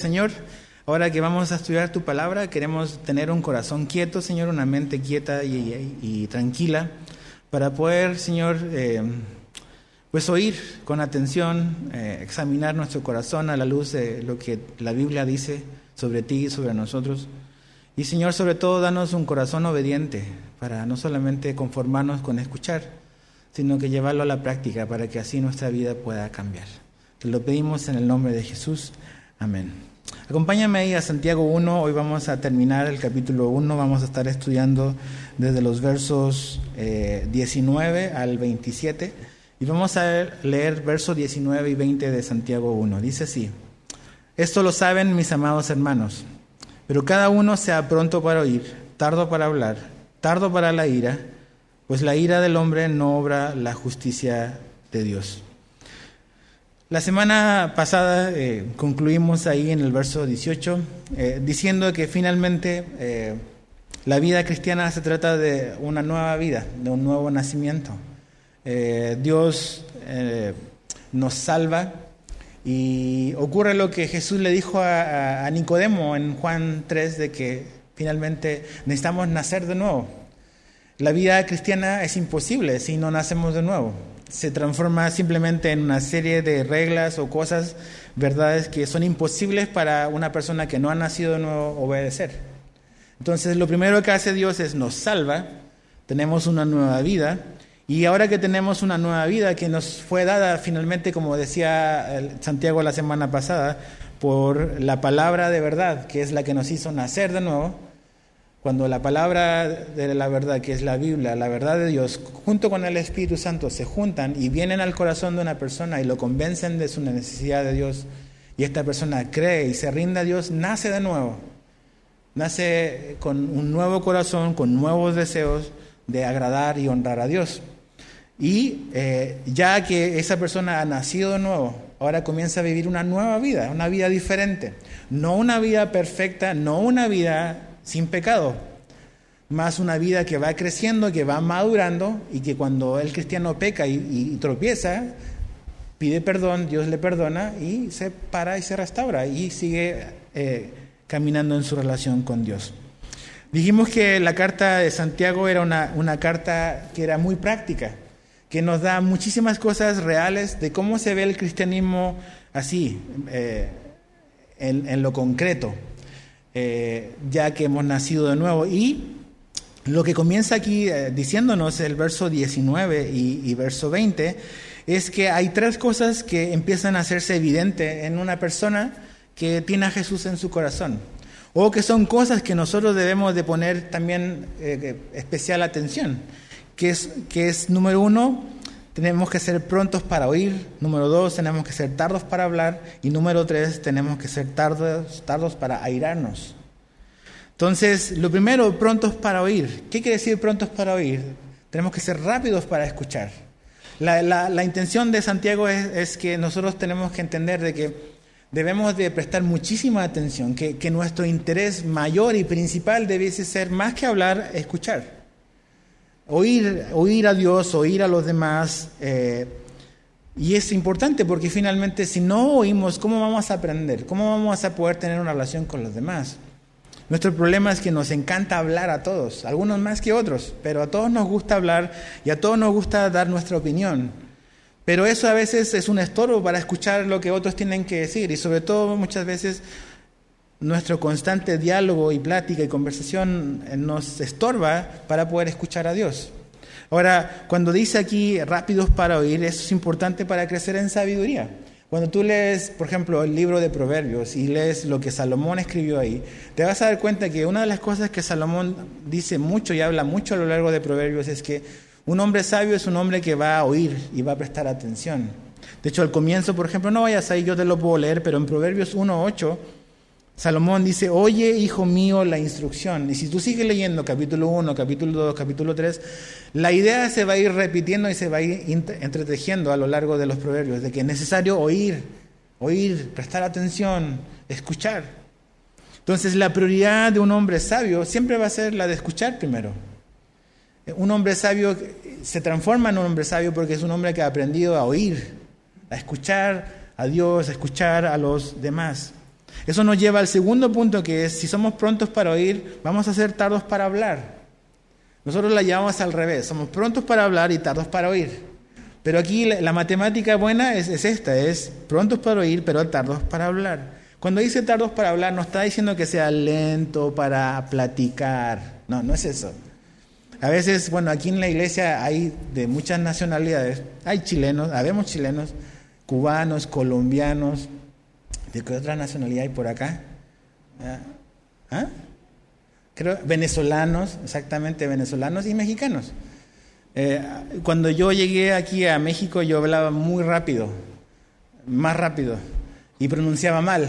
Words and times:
Señor, 0.00 0.30
ahora 0.86 1.10
que 1.10 1.20
vamos 1.20 1.50
a 1.50 1.56
estudiar 1.56 1.90
tu 1.90 2.02
palabra, 2.02 2.48
queremos 2.48 3.02
tener 3.02 3.32
un 3.32 3.42
corazón 3.42 3.86
quieto, 3.86 4.22
Señor, 4.22 4.48
una 4.48 4.64
mente 4.64 5.00
quieta 5.00 5.42
y, 5.42 6.28
tranquila, 6.30 6.92
para 7.50 7.74
poder, 7.74 8.16
Señor, 8.16 8.58
eh, 8.70 9.02
pues 10.12 10.28
oír 10.28 10.54
con 10.84 11.00
atención, 11.00 11.90
eh, 11.92 12.20
examinar 12.22 12.76
nuestro 12.76 13.02
corazón 13.02 13.50
a 13.50 13.56
la 13.56 13.64
luz 13.64 13.90
de 13.90 14.22
lo 14.22 14.38
que 14.38 14.60
la 14.78 14.92
Biblia 14.92 15.24
dice 15.24 15.64
sobre 15.96 16.22
ti 16.22 16.44
y 16.44 16.50
sobre 16.50 16.74
nosotros. 16.74 17.26
Y, 17.96 18.04
Señor, 18.04 18.34
sobre 18.34 18.54
todo, 18.54 18.80
danos 18.80 19.14
un 19.14 19.24
corazón 19.24 19.66
obediente 19.66 20.22
para 20.60 20.86
no 20.86 20.96
solamente 20.96 21.56
conformarnos 21.56 22.20
con 22.20 22.38
escuchar, 22.38 22.84
sino 23.50 23.78
que 23.78 23.90
llevarlo 23.90 24.22
a 24.22 24.26
la 24.26 24.44
práctica 24.44 24.86
para 24.86 25.08
que 25.08 25.18
así 25.18 25.40
nuestra 25.40 25.70
vida 25.70 25.96
pueda 25.96 26.30
cambiar. 26.30 26.68
Te 27.18 27.26
lo 27.26 27.42
pedimos 27.42 27.88
en 27.88 27.96
el 27.96 28.06
nombre 28.06 28.32
de 28.32 28.44
Jesús. 28.44 28.92
Amén. 29.40 29.87
Acompáñame 30.28 30.80
ahí 30.80 30.94
a 30.94 31.00
Santiago 31.00 31.42
1, 31.44 31.80
hoy 31.80 31.92
vamos 31.92 32.28
a 32.28 32.40
terminar 32.40 32.86
el 32.86 32.98
capítulo 32.98 33.48
1, 33.48 33.76
vamos 33.76 34.02
a 34.02 34.04
estar 34.04 34.28
estudiando 34.28 34.94
desde 35.38 35.62
los 35.62 35.80
versos 35.80 36.60
19 36.76 38.04
eh, 38.04 38.12
al 38.14 38.36
27 38.36 39.12
y 39.60 39.64
vamos 39.64 39.96
a 39.96 40.26
leer 40.42 40.82
versos 40.82 41.16
19 41.16 41.70
y 41.70 41.74
20 41.74 42.10
de 42.10 42.22
Santiago 42.22 42.72
1. 42.72 43.00
Dice 43.00 43.24
así, 43.24 43.50
esto 44.36 44.62
lo 44.62 44.70
saben 44.70 45.16
mis 45.16 45.32
amados 45.32 45.70
hermanos, 45.70 46.24
pero 46.86 47.04
cada 47.04 47.30
uno 47.30 47.56
sea 47.56 47.88
pronto 47.88 48.22
para 48.22 48.40
oír, 48.40 48.74
tardo 48.98 49.28
para 49.30 49.46
hablar, 49.46 49.78
tardo 50.20 50.52
para 50.52 50.72
la 50.72 50.86
ira, 50.86 51.18
pues 51.86 52.02
la 52.02 52.16
ira 52.16 52.40
del 52.40 52.56
hombre 52.56 52.88
no 52.88 53.18
obra 53.18 53.54
la 53.54 53.72
justicia 53.72 54.58
de 54.92 55.04
Dios. 55.04 55.42
La 56.90 57.02
semana 57.02 57.74
pasada 57.76 58.32
eh, 58.34 58.64
concluimos 58.76 59.46
ahí 59.46 59.72
en 59.72 59.80
el 59.80 59.92
verso 59.92 60.24
18 60.24 60.80
eh, 61.18 61.38
diciendo 61.44 61.92
que 61.92 62.06
finalmente 62.06 62.82
eh, 62.98 63.34
la 64.06 64.18
vida 64.20 64.42
cristiana 64.44 64.90
se 64.90 65.02
trata 65.02 65.36
de 65.36 65.74
una 65.80 66.00
nueva 66.00 66.34
vida, 66.38 66.64
de 66.82 66.88
un 66.88 67.04
nuevo 67.04 67.30
nacimiento. 67.30 67.92
Dios 68.64 69.84
nos 71.12 71.34
salva 71.34 71.92
y 72.64 73.34
ocurre 73.36 73.72
lo 73.72 73.90
que 73.90 74.08
Jesús 74.08 74.40
le 74.40 74.50
dijo 74.50 74.78
a, 74.80 75.46
a 75.46 75.50
Nicodemo 75.50 76.16
en 76.16 76.34
Juan 76.36 76.84
3 76.86 77.18
de 77.18 77.30
que 77.30 77.66
finalmente 77.94 78.64
necesitamos 78.84 79.28
nacer 79.28 79.66
de 79.66 79.74
nuevo. 79.74 80.06
La 80.98 81.12
vida 81.12 81.44
cristiana 81.46 82.02
es 82.02 82.16
imposible 82.18 82.78
si 82.80 82.98
no 82.98 83.10
nacemos 83.10 83.54
de 83.54 83.62
nuevo 83.62 83.94
se 84.28 84.50
transforma 84.50 85.10
simplemente 85.10 85.72
en 85.72 85.82
una 85.82 86.00
serie 86.00 86.42
de 86.42 86.64
reglas 86.64 87.18
o 87.18 87.30
cosas, 87.30 87.76
verdades 88.16 88.68
que 88.68 88.86
son 88.86 89.02
imposibles 89.02 89.68
para 89.68 90.08
una 90.08 90.32
persona 90.32 90.68
que 90.68 90.78
no 90.78 90.90
ha 90.90 90.94
nacido 90.94 91.32
de 91.32 91.38
nuevo 91.38 91.80
obedecer. 91.80 92.32
Entonces 93.18 93.56
lo 93.56 93.66
primero 93.66 94.02
que 94.02 94.10
hace 94.10 94.32
Dios 94.32 94.60
es 94.60 94.74
nos 94.74 94.94
salva, 94.94 95.46
tenemos 96.06 96.46
una 96.46 96.64
nueva 96.64 97.00
vida, 97.02 97.38
y 97.86 98.04
ahora 98.04 98.28
que 98.28 98.38
tenemos 98.38 98.82
una 98.82 98.98
nueva 98.98 99.24
vida 99.26 99.56
que 99.56 99.68
nos 99.68 100.02
fue 100.02 100.26
dada 100.26 100.58
finalmente, 100.58 101.10
como 101.10 101.36
decía 101.36 102.20
Santiago 102.40 102.82
la 102.82 102.92
semana 102.92 103.30
pasada, 103.30 103.78
por 104.20 104.80
la 104.80 105.00
palabra 105.00 105.48
de 105.48 105.60
verdad, 105.60 106.06
que 106.06 106.20
es 106.20 106.32
la 106.32 106.42
que 106.42 106.52
nos 106.52 106.70
hizo 106.70 106.92
nacer 106.92 107.32
de 107.32 107.40
nuevo, 107.40 107.87
cuando 108.62 108.88
la 108.88 109.00
palabra 109.00 109.68
de 109.68 110.14
la 110.14 110.28
verdad, 110.28 110.60
que 110.60 110.72
es 110.72 110.82
la 110.82 110.96
Biblia, 110.96 111.36
la 111.36 111.48
verdad 111.48 111.78
de 111.78 111.86
Dios, 111.86 112.20
junto 112.44 112.70
con 112.70 112.84
el 112.84 112.96
Espíritu 112.96 113.36
Santo 113.36 113.70
se 113.70 113.84
juntan 113.84 114.34
y 114.36 114.48
vienen 114.48 114.80
al 114.80 114.94
corazón 114.94 115.36
de 115.36 115.42
una 115.42 115.58
persona 115.58 116.00
y 116.00 116.04
lo 116.04 116.16
convencen 116.16 116.78
de 116.78 116.88
su 116.88 117.00
necesidad 117.00 117.62
de 117.62 117.72
Dios, 117.72 118.06
y 118.56 118.64
esta 118.64 118.82
persona 118.82 119.30
cree 119.30 119.68
y 119.68 119.74
se 119.74 119.90
rinde 119.92 120.20
a 120.20 120.24
Dios, 120.24 120.50
nace 120.50 120.90
de 120.90 121.00
nuevo. 121.00 121.38
Nace 122.34 123.16
con 123.20 123.36
un 123.56 123.70
nuevo 123.70 124.00
corazón, 124.00 124.54
con 124.54 124.74
nuevos 124.74 125.14
deseos 125.14 125.72
de 126.08 126.24
agradar 126.24 126.78
y 126.78 126.88
honrar 126.88 127.20
a 127.20 127.28
Dios. 127.28 127.62
Y 128.38 128.88
eh, 128.92 129.38
ya 129.46 129.84
que 129.84 130.18
esa 130.18 130.38
persona 130.38 130.80
ha 130.80 130.84
nacido 130.84 131.32
de 131.32 131.38
nuevo, 131.38 131.76
ahora 132.00 132.24
comienza 132.24 132.60
a 132.60 132.64
vivir 132.64 132.88
una 132.88 133.04
nueva 133.04 133.38
vida, 133.38 133.70
una 133.70 133.88
vida 133.88 134.08
diferente. 134.08 134.74
No 135.10 135.36
una 135.36 135.60
vida 135.60 135.92
perfecta, 135.92 136.54
no 136.54 136.80
una 136.80 137.06
vida 137.06 137.67
sin 137.88 138.06
pecado, 138.06 138.54
más 139.48 139.78
una 139.78 139.96
vida 139.96 140.26
que 140.26 140.36
va 140.36 140.52
creciendo, 140.54 141.10
que 141.10 141.24
va 141.24 141.40
madurando 141.40 142.20
y 142.30 142.40
que 142.40 142.54
cuando 142.54 143.00
el 143.00 143.14
cristiano 143.14 143.58
peca 143.58 143.86
y, 143.86 144.36
tropieza, 144.38 145.04
pide 145.96 146.20
perdón, 146.20 146.68
Dios 146.68 146.86
le 146.86 146.98
perdona 146.98 147.54
y 147.58 147.90
se 147.90 148.10
para 148.10 148.58
y 148.58 148.62
se 148.62 148.76
restaura 148.76 149.26
y 149.26 149.50
sigue 149.50 150.04
eh, 150.34 150.70
caminando 151.06 151.56
en 151.56 151.64
su 151.64 151.76
relación 151.76 152.20
con 152.22 152.44
Dios. 152.44 152.74
Dijimos 153.52 153.88
que 153.88 154.20
la 154.20 154.34
carta 154.34 154.78
de 154.78 154.90
Santiago 154.90 155.48
era 155.48 155.62
una, 155.62 156.20
carta 156.20 156.90
que 156.94 157.02
era 157.04 157.16
muy 157.16 157.36
práctica, 157.36 157.92
que 158.50 158.60
nos 158.60 158.82
da 158.82 159.00
muchísimas 159.00 159.58
cosas 159.58 160.02
reales 160.02 160.60
de 160.60 160.72
cómo 160.72 160.98
se 160.98 161.14
ve 161.14 161.22
el 161.22 161.38
cristianismo 161.38 162.18
así, 162.52 163.00
eh, 163.30 163.70
en 164.58 165.02
lo 165.02 165.14
concreto. 165.14 165.72
Eh, 166.60 167.14
ya 167.30 167.54
que 167.54 167.66
hemos 167.66 167.84
nacido 167.84 168.28
de 168.28 168.34
nuevo. 168.34 168.66
Y 168.66 169.14
lo 169.84 170.02
que 170.02 170.12
comienza 170.12 170.56
aquí 170.56 170.88
eh, 170.88 171.12
diciéndonos 171.14 171.78
el 171.78 171.94
verso 171.94 172.28
19 172.28 173.12
y, 173.12 173.54
verso 173.54 173.90
20 173.90 174.36
es 174.88 175.12
que 175.12 175.30
hay 175.30 175.50
tres 175.50 175.78
cosas 175.78 176.24
que 176.24 176.52
empiezan 176.52 176.96
a 176.96 177.00
hacerse 177.00 177.36
evidente 177.36 178.06
en 178.06 178.18
una 178.18 178.40
persona 178.40 178.92
que 179.36 179.60
tiene 179.60 179.86
a 179.86 179.92
Jesús 179.92 180.26
en 180.26 180.36
su 180.36 180.50
corazón. 180.50 180.98
O 181.54 181.70
que 181.70 181.82
son 181.82 182.06
cosas 182.06 182.42
que 182.42 182.56
nosotros 182.56 182.96
debemos 182.96 183.36
de 183.36 183.44
poner 183.44 183.88
también 183.88 184.46
eh, 184.58 184.96
especial 185.14 185.62
atención. 185.62 186.20
Que 186.74 186.90
es, 186.90 187.10
que 187.28 187.48
es, 187.48 187.70
número 187.70 188.00
uno, 188.00 188.44
tenemos 188.98 189.30
que 189.30 189.38
ser 189.38 189.64
prontos 189.64 190.02
para 190.02 190.26
oír. 190.26 190.66
Número 190.80 191.06
dos, 191.06 191.36
tenemos 191.36 191.62
que 191.64 191.70
ser 191.70 191.96
tardos 191.96 192.24
para 192.24 192.42
hablar. 192.42 192.82
Y 193.00 193.10
número 193.10 193.46
tres, 193.46 193.80
tenemos 193.80 194.18
que 194.18 194.26
ser 194.26 194.48
tardos, 194.48 195.22
tardos 195.24 195.54
para 195.54 195.84
airarnos. 195.84 196.56
Entonces, 197.52 198.18
lo 198.18 198.28
primero, 198.28 198.76
prontos 198.76 199.14
para 199.14 199.40
oír. 199.40 199.84
¿Qué 199.88 200.02
quiere 200.02 200.18
decir 200.18 200.40
prontos 200.40 200.68
para 200.70 200.94
oír? 200.94 201.22
Tenemos 201.70 201.92
que 201.92 202.00
ser 202.00 202.20
rápidos 202.22 202.64
para 202.66 202.86
escuchar. 202.86 203.30
La, 204.00 204.64
intención 204.64 205.12
de 205.12 205.22
Santiago 205.22 205.68
es, 205.68 206.16
que 206.16 206.36
nosotros 206.36 206.76
tenemos 206.76 207.12
que 207.12 207.20
entender 207.20 207.60
de 207.60 207.74
que 207.74 207.94
debemos 208.50 208.96
de 208.96 209.12
prestar 209.12 209.44
muchísima 209.44 210.02
atención, 210.02 210.56
que, 210.56 210.76
que 210.76 210.90
nuestro 210.90 211.24
interés 211.24 211.84
mayor 211.84 212.34
y 212.34 212.42
principal 212.42 213.06
debiese 213.06 213.44
ser 213.44 213.70
más 213.70 213.94
que 213.94 214.06
hablar, 214.06 214.50
escuchar. 214.54 215.17
Oír, 216.28 216.86
oír 216.92 217.26
a 217.26 217.34
Dios, 217.34 217.74
oír 217.74 218.02
a 218.02 218.08
los 218.08 218.26
demás. 218.26 218.90
Eh, 219.00 219.46
y 220.36 220.54
es 220.54 220.72
importante 220.72 221.24
porque 221.24 221.50
finalmente 221.50 222.04
si 222.04 222.20
no 222.20 222.52
oímos, 222.58 222.98
¿cómo 222.98 223.20
vamos 223.20 223.50
a 223.50 223.54
aprender? 223.54 224.06
¿Cómo 224.06 224.30
vamos 224.30 224.62
a 224.64 224.74
poder 224.74 224.96
tener 224.96 225.20
una 225.20 225.32
relación 225.32 225.64
con 225.64 225.82
los 225.82 225.94
demás? 225.94 226.36
Nuestro 227.08 227.34
problema 227.34 227.72
es 227.72 227.80
que 227.80 227.90
nos 227.90 228.10
encanta 228.10 228.58
hablar 228.58 228.90
a 228.90 229.02
todos, 229.02 229.46
algunos 229.46 229.78
más 229.78 230.02
que 230.02 230.12
otros, 230.12 230.52
pero 230.62 230.82
a 230.82 230.88
todos 230.88 231.10
nos 231.10 231.26
gusta 231.26 231.54
hablar 231.54 231.90
y 232.24 232.30
a 232.30 232.38
todos 232.38 232.58
nos 232.58 232.72
gusta 232.74 233.08
dar 233.08 233.28
nuestra 233.28 233.56
opinión. 233.56 234.12
Pero 234.84 235.06
eso 235.06 235.26
a 235.28 235.32
veces 235.32 235.72
es 235.72 235.88
un 235.88 235.98
estorbo 235.98 236.42
para 236.42 236.58
escuchar 236.58 237.06
lo 237.06 237.20
que 237.20 237.30
otros 237.30 237.56
tienen 237.56 237.86
que 237.86 238.00
decir 238.00 238.30
y 238.30 238.36
sobre 238.36 238.60
todo 238.60 238.96
muchas 238.96 239.24
veces 239.24 239.62
nuestro 240.60 240.98
constante 240.98 241.58
diálogo 241.58 242.10
y 242.10 242.18
plática 242.18 242.62
y 242.62 242.68
conversación 242.68 243.62
eh, 243.68 243.76
nos 243.76 244.20
estorba 244.20 244.88
para 245.06 245.28
poder 245.28 245.48
escuchar 245.48 245.86
a 245.86 245.92
Dios. 245.92 246.30
Ahora, 246.90 247.44
cuando 247.48 247.72
dice 247.72 247.98
aquí 247.98 248.42
rápidos 248.42 248.90
para 248.90 249.18
oír, 249.18 249.44
eso 249.44 249.60
es 249.60 249.72
importante 249.72 250.24
para 250.24 250.48
crecer 250.48 250.76
en 250.76 250.88
sabiduría. 250.88 251.50
Cuando 251.90 252.10
tú 252.10 252.22
lees, 252.22 252.70
por 252.70 252.86
ejemplo, 252.86 253.22
el 253.22 253.34
libro 253.34 253.60
de 253.60 253.70
Proverbios 253.70 254.36
y 254.36 254.48
lees 254.48 254.84
lo 254.84 255.00
que 255.00 255.10
Salomón 255.10 255.58
escribió 255.58 255.98
ahí, 255.98 256.22
te 256.54 256.64
vas 256.64 256.82
a 256.82 256.86
dar 256.86 256.98
cuenta 256.98 257.30
que 257.30 257.46
una 257.46 257.62
de 257.62 257.66
las 257.66 257.80
cosas 257.80 258.10
que 258.10 258.22
Salomón 258.22 258.76
dice 259.06 259.38
mucho 259.38 259.72
y 259.72 259.80
habla 259.80 260.04
mucho 260.04 260.34
a 260.34 260.38
lo 260.38 260.46
largo 260.46 260.70
de 260.70 260.80
Proverbios 260.80 261.28
es 261.28 261.42
que 261.42 261.62
un 262.04 262.20
hombre 262.20 262.42
sabio 262.42 262.74
es 262.74 262.86
un 262.86 262.96
hombre 262.96 263.20
que 263.20 263.34
va 263.34 263.58
a 263.58 263.64
oír 263.64 263.96
y 264.14 264.22
va 264.22 264.32
a 264.32 264.38
prestar 264.38 264.66
atención. 264.66 265.30
De 265.82 265.88
hecho, 265.88 266.02
al 266.02 266.10
comienzo, 266.10 266.54
por 266.54 266.66
ejemplo, 266.66 266.90
no 266.90 267.02
vayas 267.02 267.30
ahí, 267.30 267.44
yo 267.44 267.56
te 267.56 267.64
lo 267.64 267.78
puedo 267.78 267.98
leer, 267.98 268.22
pero 268.22 268.36
en 268.36 268.46
Proverbios 268.46 268.96
1.8 268.96 269.56
Salomón 270.38 270.84
dice, 270.84 271.10
oye, 271.10 271.50
hijo 271.58 271.84
mío, 271.84 272.24
la 272.24 272.38
instrucción. 272.38 273.10
Y 273.10 273.16
si 273.16 273.26
tú 273.26 273.40
sigues 273.40 273.66
leyendo 273.66 274.04
capítulo 274.04 274.46
1, 274.46 274.72
capítulo 274.72 275.24
2, 275.24 275.34
capítulo 275.34 275.74
3, 275.74 276.00
la 276.52 276.70
idea 276.70 277.10
se 277.10 277.24
va 277.24 277.32
a 277.32 277.38
ir 277.38 277.52
repitiendo 277.52 278.08
y 278.08 278.14
se 278.14 278.28
va 278.28 278.36
a 278.36 278.42
ir 278.42 278.62
entretejiendo 279.00 279.72
a 279.72 279.76
lo 279.76 279.88
largo 279.88 280.16
de 280.16 280.26
los 280.26 280.36
proverbios, 280.36 280.80
de 280.80 280.92
que 280.92 281.00
es 281.00 281.04
necesario 281.06 281.58
oír, 281.58 282.04
oír, 282.60 283.10
prestar 283.16 283.42
atención, 283.42 284.20
escuchar. 284.48 285.02
Entonces 285.98 286.36
la 286.36 286.52
prioridad 286.52 287.12
de 287.12 287.18
un 287.18 287.32
hombre 287.32 287.58
sabio 287.58 288.04
siempre 288.04 288.36
va 288.36 288.46
a 288.46 288.50
ser 288.50 288.74
la 288.74 288.86
de 288.86 288.94
escuchar 288.94 289.40
primero. 289.40 289.72
Un 290.94 291.10
hombre 291.10 291.34
sabio 291.34 291.76
se 292.22 292.40
transforma 292.40 292.90
en 292.90 292.98
un 292.98 293.06
hombre 293.06 293.24
sabio 293.24 293.52
porque 293.52 293.74
es 293.74 293.82
un 293.82 293.90
hombre 293.90 294.14
que 294.14 294.22
ha 294.22 294.26
aprendido 294.26 294.76
a 294.76 294.84
oír, 294.84 295.34
a 295.90 295.96
escuchar 295.96 296.92
a 296.96 297.06
Dios, 297.06 297.48
a 297.48 297.50
escuchar 297.50 298.06
a 298.06 298.16
los 298.16 298.62
demás. 298.62 299.14
Eso 299.66 299.84
nos 299.84 299.98
lleva 299.98 300.20
al 300.20 300.28
segundo 300.28 300.72
punto 300.72 301.02
que 301.02 301.24
es, 301.24 301.38
si 301.38 301.46
somos 301.46 301.74
prontos 301.74 302.08
para 302.08 302.30
oír, 302.30 302.80
vamos 302.82 303.08
a 303.08 303.14
ser 303.14 303.32
tardos 303.32 303.62
para 303.62 303.84
hablar. 303.84 304.38
Nosotros 305.24 305.52
la 305.52 305.62
llevamos 305.62 306.00
al 306.00 306.12
revés, 306.12 306.46
somos 306.46 306.68
prontos 306.68 307.04
para 307.04 307.24
hablar 307.24 307.52
y 307.52 307.58
tardos 307.58 307.86
para 307.86 308.08
oír. 308.08 308.46
Pero 309.02 309.18
aquí 309.18 309.44
la, 309.46 309.72
matemática 309.72 310.36
buena 310.36 310.74
es, 310.74 310.88
es, 310.88 311.04
esta, 311.04 311.36
es 311.36 311.72
prontos 311.86 312.18
para 312.18 312.40
oír, 312.40 312.64
pero 312.64 312.88
tardos 312.88 313.22
para 313.22 313.46
hablar. 313.46 313.98
Cuando 314.20 314.40
dice 314.40 314.62
tardos 314.62 314.90
para 314.90 315.10
hablar, 315.10 315.32
no 315.32 315.42
está 315.42 315.62
diciendo 315.62 315.94
que 315.96 316.06
sea 316.06 316.30
lento 316.30 317.14
para 317.14 317.66
platicar. 317.70 318.80
No, 318.88 319.02
no 319.02 319.14
es 319.14 319.24
eso. 319.24 319.52
A 320.40 320.50
veces, 320.50 320.90
bueno, 320.90 321.10
aquí 321.10 321.28
en 321.28 321.40
la 321.40 321.48
iglesia 321.48 322.04
hay 322.04 322.32
de 322.54 322.66
muchas 322.66 323.00
nacionalidades. 323.00 323.82
Hay 324.04 324.20
chilenos, 324.20 324.72
habemos 324.72 325.06
chilenos, 325.06 325.54
cubanos, 326.06 326.66
colombianos. 326.66 327.68
¿De 328.52 328.62
qué 328.62 328.74
otra 328.74 328.96
nacionalidad 328.96 329.42
hay 329.42 329.48
por 329.48 329.66
acá? 329.66 330.00
¿Ah? 330.80 330.98
¿Ah? 331.70 331.86
Creo, 332.94 333.18
venezolanos, 333.24 334.18
exactamente, 334.24 334.86
venezolanos 334.86 335.46
y 335.46 335.54
mexicanos. 335.54 336.12
Eh, 336.94 337.22
cuando 337.62 337.90
yo 337.90 338.10
llegué 338.10 338.52
aquí 338.52 338.86
a 338.86 338.98
México, 338.98 339.42
yo 339.42 339.58
hablaba 339.58 339.90
muy 339.90 340.24
rápido, 340.24 340.68
más 341.66 341.96
rápido, 341.96 342.36
y 342.98 343.06
pronunciaba 343.08 343.60
mal. 343.60 343.88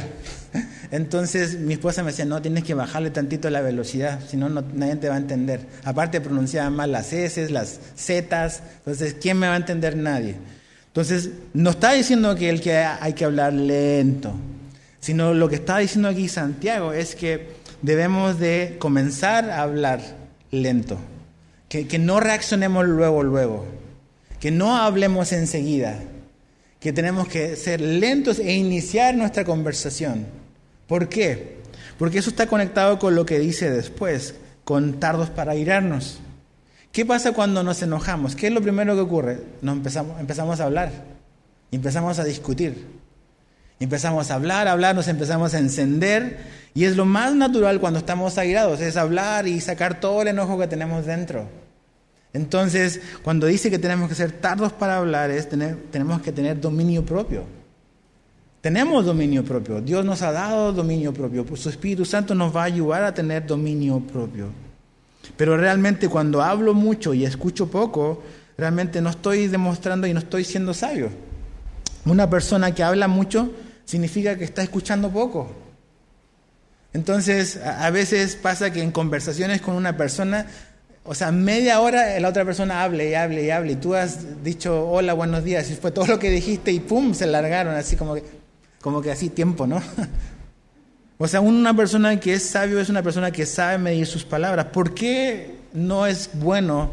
Entonces 0.91 1.57
mi 1.59 1.73
esposa 1.73 2.03
me 2.03 2.11
decía, 2.11 2.25
no, 2.25 2.41
tienes 2.41 2.63
que 2.63 2.73
bajarle 2.73 3.09
tantito 3.09 3.49
la 3.49 3.61
velocidad, 3.61 4.19
si 4.27 4.37
no, 4.37 4.49
nadie 4.49 4.95
te 4.97 5.09
va 5.09 5.15
a 5.15 5.19
entender. 5.19 5.61
Aparte 5.83 6.21
pronunciaba 6.21 6.69
mal 6.69 6.91
las 6.91 7.13
S, 7.13 7.49
las 7.49 7.79
Z, 7.95 8.51
entonces, 8.77 9.15
¿quién 9.19 9.39
me 9.39 9.47
va 9.47 9.53
a 9.53 9.57
entender? 9.57 9.95
Nadie. 9.95 10.35
Entonces, 10.99 11.29
no 11.53 11.69
está 11.69 11.93
diciendo 11.93 12.35
que, 12.35 12.49
el 12.49 12.59
que 12.59 12.75
hay 12.75 13.13
que 13.13 13.23
hablar 13.23 13.53
lento, 13.53 14.33
sino 14.99 15.33
lo 15.33 15.47
que 15.47 15.55
está 15.55 15.77
diciendo 15.77 16.09
aquí 16.09 16.27
Santiago 16.27 16.91
es 16.91 17.15
que 17.15 17.51
debemos 17.81 18.37
de 18.37 18.75
comenzar 18.79 19.49
a 19.49 19.61
hablar 19.61 20.01
lento, 20.51 20.97
que, 21.69 21.85
no 21.99 22.19
reaccionemos 22.19 22.85
luego, 22.85 23.23
luego, 23.23 23.65
que 24.41 24.51
no 24.51 24.75
hablemos 24.75 25.31
enseguida, 25.31 25.97
que 26.81 26.91
tenemos 26.91 27.29
que 27.29 27.55
ser 27.55 27.79
lentos 27.79 28.37
e 28.37 28.51
iniciar 28.51 29.15
nuestra 29.15 29.45
conversación. 29.45 30.25
¿Por 30.85 31.07
qué? 31.07 31.59
Porque 31.97 32.17
eso 32.19 32.29
está 32.29 32.45
conectado 32.47 32.99
con 32.99 33.15
lo 33.15 33.25
que 33.25 33.39
dice 33.39 33.71
después, 33.71 34.35
con 34.65 34.99
tardos 34.99 35.29
para 35.29 35.55
irarnos. 35.55 36.19
¿Qué 36.91 37.05
pasa 37.05 37.33
cuando 37.33 37.63
nos 37.63 37.81
enojamos? 37.81 38.35
¿Qué 38.35 38.47
es 38.47 38.53
lo 38.53 38.61
primero 38.61 38.95
que 38.95 39.01
ocurre? 39.01 39.39
Nos 39.61 39.77
empezamos, 39.77 40.19
empezamos 40.19 40.59
a 40.59 40.65
hablar, 40.65 40.91
empezamos 41.71 42.17
a 42.17 42.23
discutir, 42.23 42.87
empezamos 43.79 44.31
a 44.31 44.35
hablar, 44.35 44.67
a 44.67 44.71
hablar, 44.71 44.95
nos 44.95 45.07
empezamos 45.07 45.53
a 45.53 45.59
encender 45.59 46.37
y 46.73 46.85
es 46.85 46.95
lo 46.95 47.05
más 47.05 47.35
natural 47.35 47.79
cuando 47.79 47.99
estamos 47.99 48.37
airados, 48.37 48.81
es 48.81 48.97
hablar 48.97 49.47
y 49.47 49.61
sacar 49.61 49.99
todo 49.99 50.23
el 50.23 50.29
enojo 50.29 50.57
que 50.57 50.67
tenemos 50.67 51.05
dentro. 51.05 51.47
Entonces, 52.33 53.01
cuando 53.23 53.47
dice 53.47 53.69
que 53.69 53.79
tenemos 53.79 54.09
que 54.09 54.15
ser 54.15 54.31
tardos 54.31 54.73
para 54.73 54.97
hablar, 54.97 55.31
es 55.31 55.49
tener, 55.49 55.77
tenemos 55.91 56.21
que 56.21 56.31
tener 56.31 56.59
dominio 56.59 57.05
propio. 57.05 57.43
Tenemos 58.61 59.05
dominio 59.05 59.43
propio. 59.43 59.81
Dios 59.81 60.03
nos 60.03 60.21
ha 60.21 60.31
dado 60.31 60.73
dominio 60.73 61.13
propio. 61.13 61.45
Su 61.55 61.69
Espíritu 61.69 62.03
Santo 62.05 62.35
nos 62.35 62.55
va 62.55 62.63
a 62.63 62.65
ayudar 62.65 63.03
a 63.03 63.13
tener 63.13 63.45
dominio 63.45 63.99
propio. 63.99 64.68
Pero 65.37 65.57
realmente 65.57 66.09
cuando 66.09 66.41
hablo 66.41 66.73
mucho 66.73 67.13
y 67.13 67.25
escucho 67.25 67.69
poco, 67.69 68.23
realmente 68.57 69.01
no 69.01 69.09
estoy 69.09 69.47
demostrando 69.47 70.07
y 70.07 70.13
no 70.13 70.19
estoy 70.19 70.43
siendo 70.43 70.73
sabio. 70.73 71.09
Una 72.05 72.29
persona 72.29 72.73
que 72.73 72.83
habla 72.83 73.07
mucho 73.07 73.51
significa 73.85 74.37
que 74.37 74.43
está 74.43 74.61
escuchando 74.61 75.09
poco. 75.09 75.51
Entonces, 76.93 77.57
a 77.57 77.89
veces 77.91 78.35
pasa 78.35 78.71
que 78.71 78.81
en 78.81 78.91
conversaciones 78.91 79.61
con 79.61 79.75
una 79.75 79.95
persona, 79.95 80.47
o 81.03 81.13
sea, 81.13 81.31
media 81.31 81.81
hora 81.81 82.19
la 82.19 82.29
otra 82.29 82.45
persona 82.45 82.83
hable 82.83 83.11
y 83.11 83.13
hable 83.13 83.43
y 83.43 83.51
hable, 83.51 83.73
y 83.73 83.75
tú 83.75 83.93
has 83.93 84.43
dicho 84.43 84.89
hola, 84.89 85.13
buenos 85.13 85.43
días, 85.43 85.69
y 85.69 85.75
fue 85.75 85.91
todo 85.91 86.07
lo 86.07 86.19
que 86.19 86.31
dijiste 86.31 86.71
y 86.71 86.79
pum, 86.79 87.13
se 87.13 87.27
largaron, 87.27 87.75
así 87.75 87.95
como 87.95 88.15
que, 88.15 88.23
como 88.81 89.01
que 89.01 89.11
así 89.11 89.29
tiempo, 89.29 89.67
¿no? 89.67 89.81
O 91.21 91.27
sea, 91.27 91.41
una 91.41 91.75
persona 91.75 92.17
que 92.17 92.31
es 92.31 92.43
sabio 92.43 92.79
es 92.79 92.87
una 92.87 93.03
persona 93.03 93.29
que 93.29 93.45
sabe 93.45 93.77
medir 93.77 94.07
sus 94.07 94.23
palabras. 94.23 94.67
¿Por 94.67 94.93
qué 94.93 95.57
no 95.73 96.07
es 96.07 96.29
bueno 96.35 96.91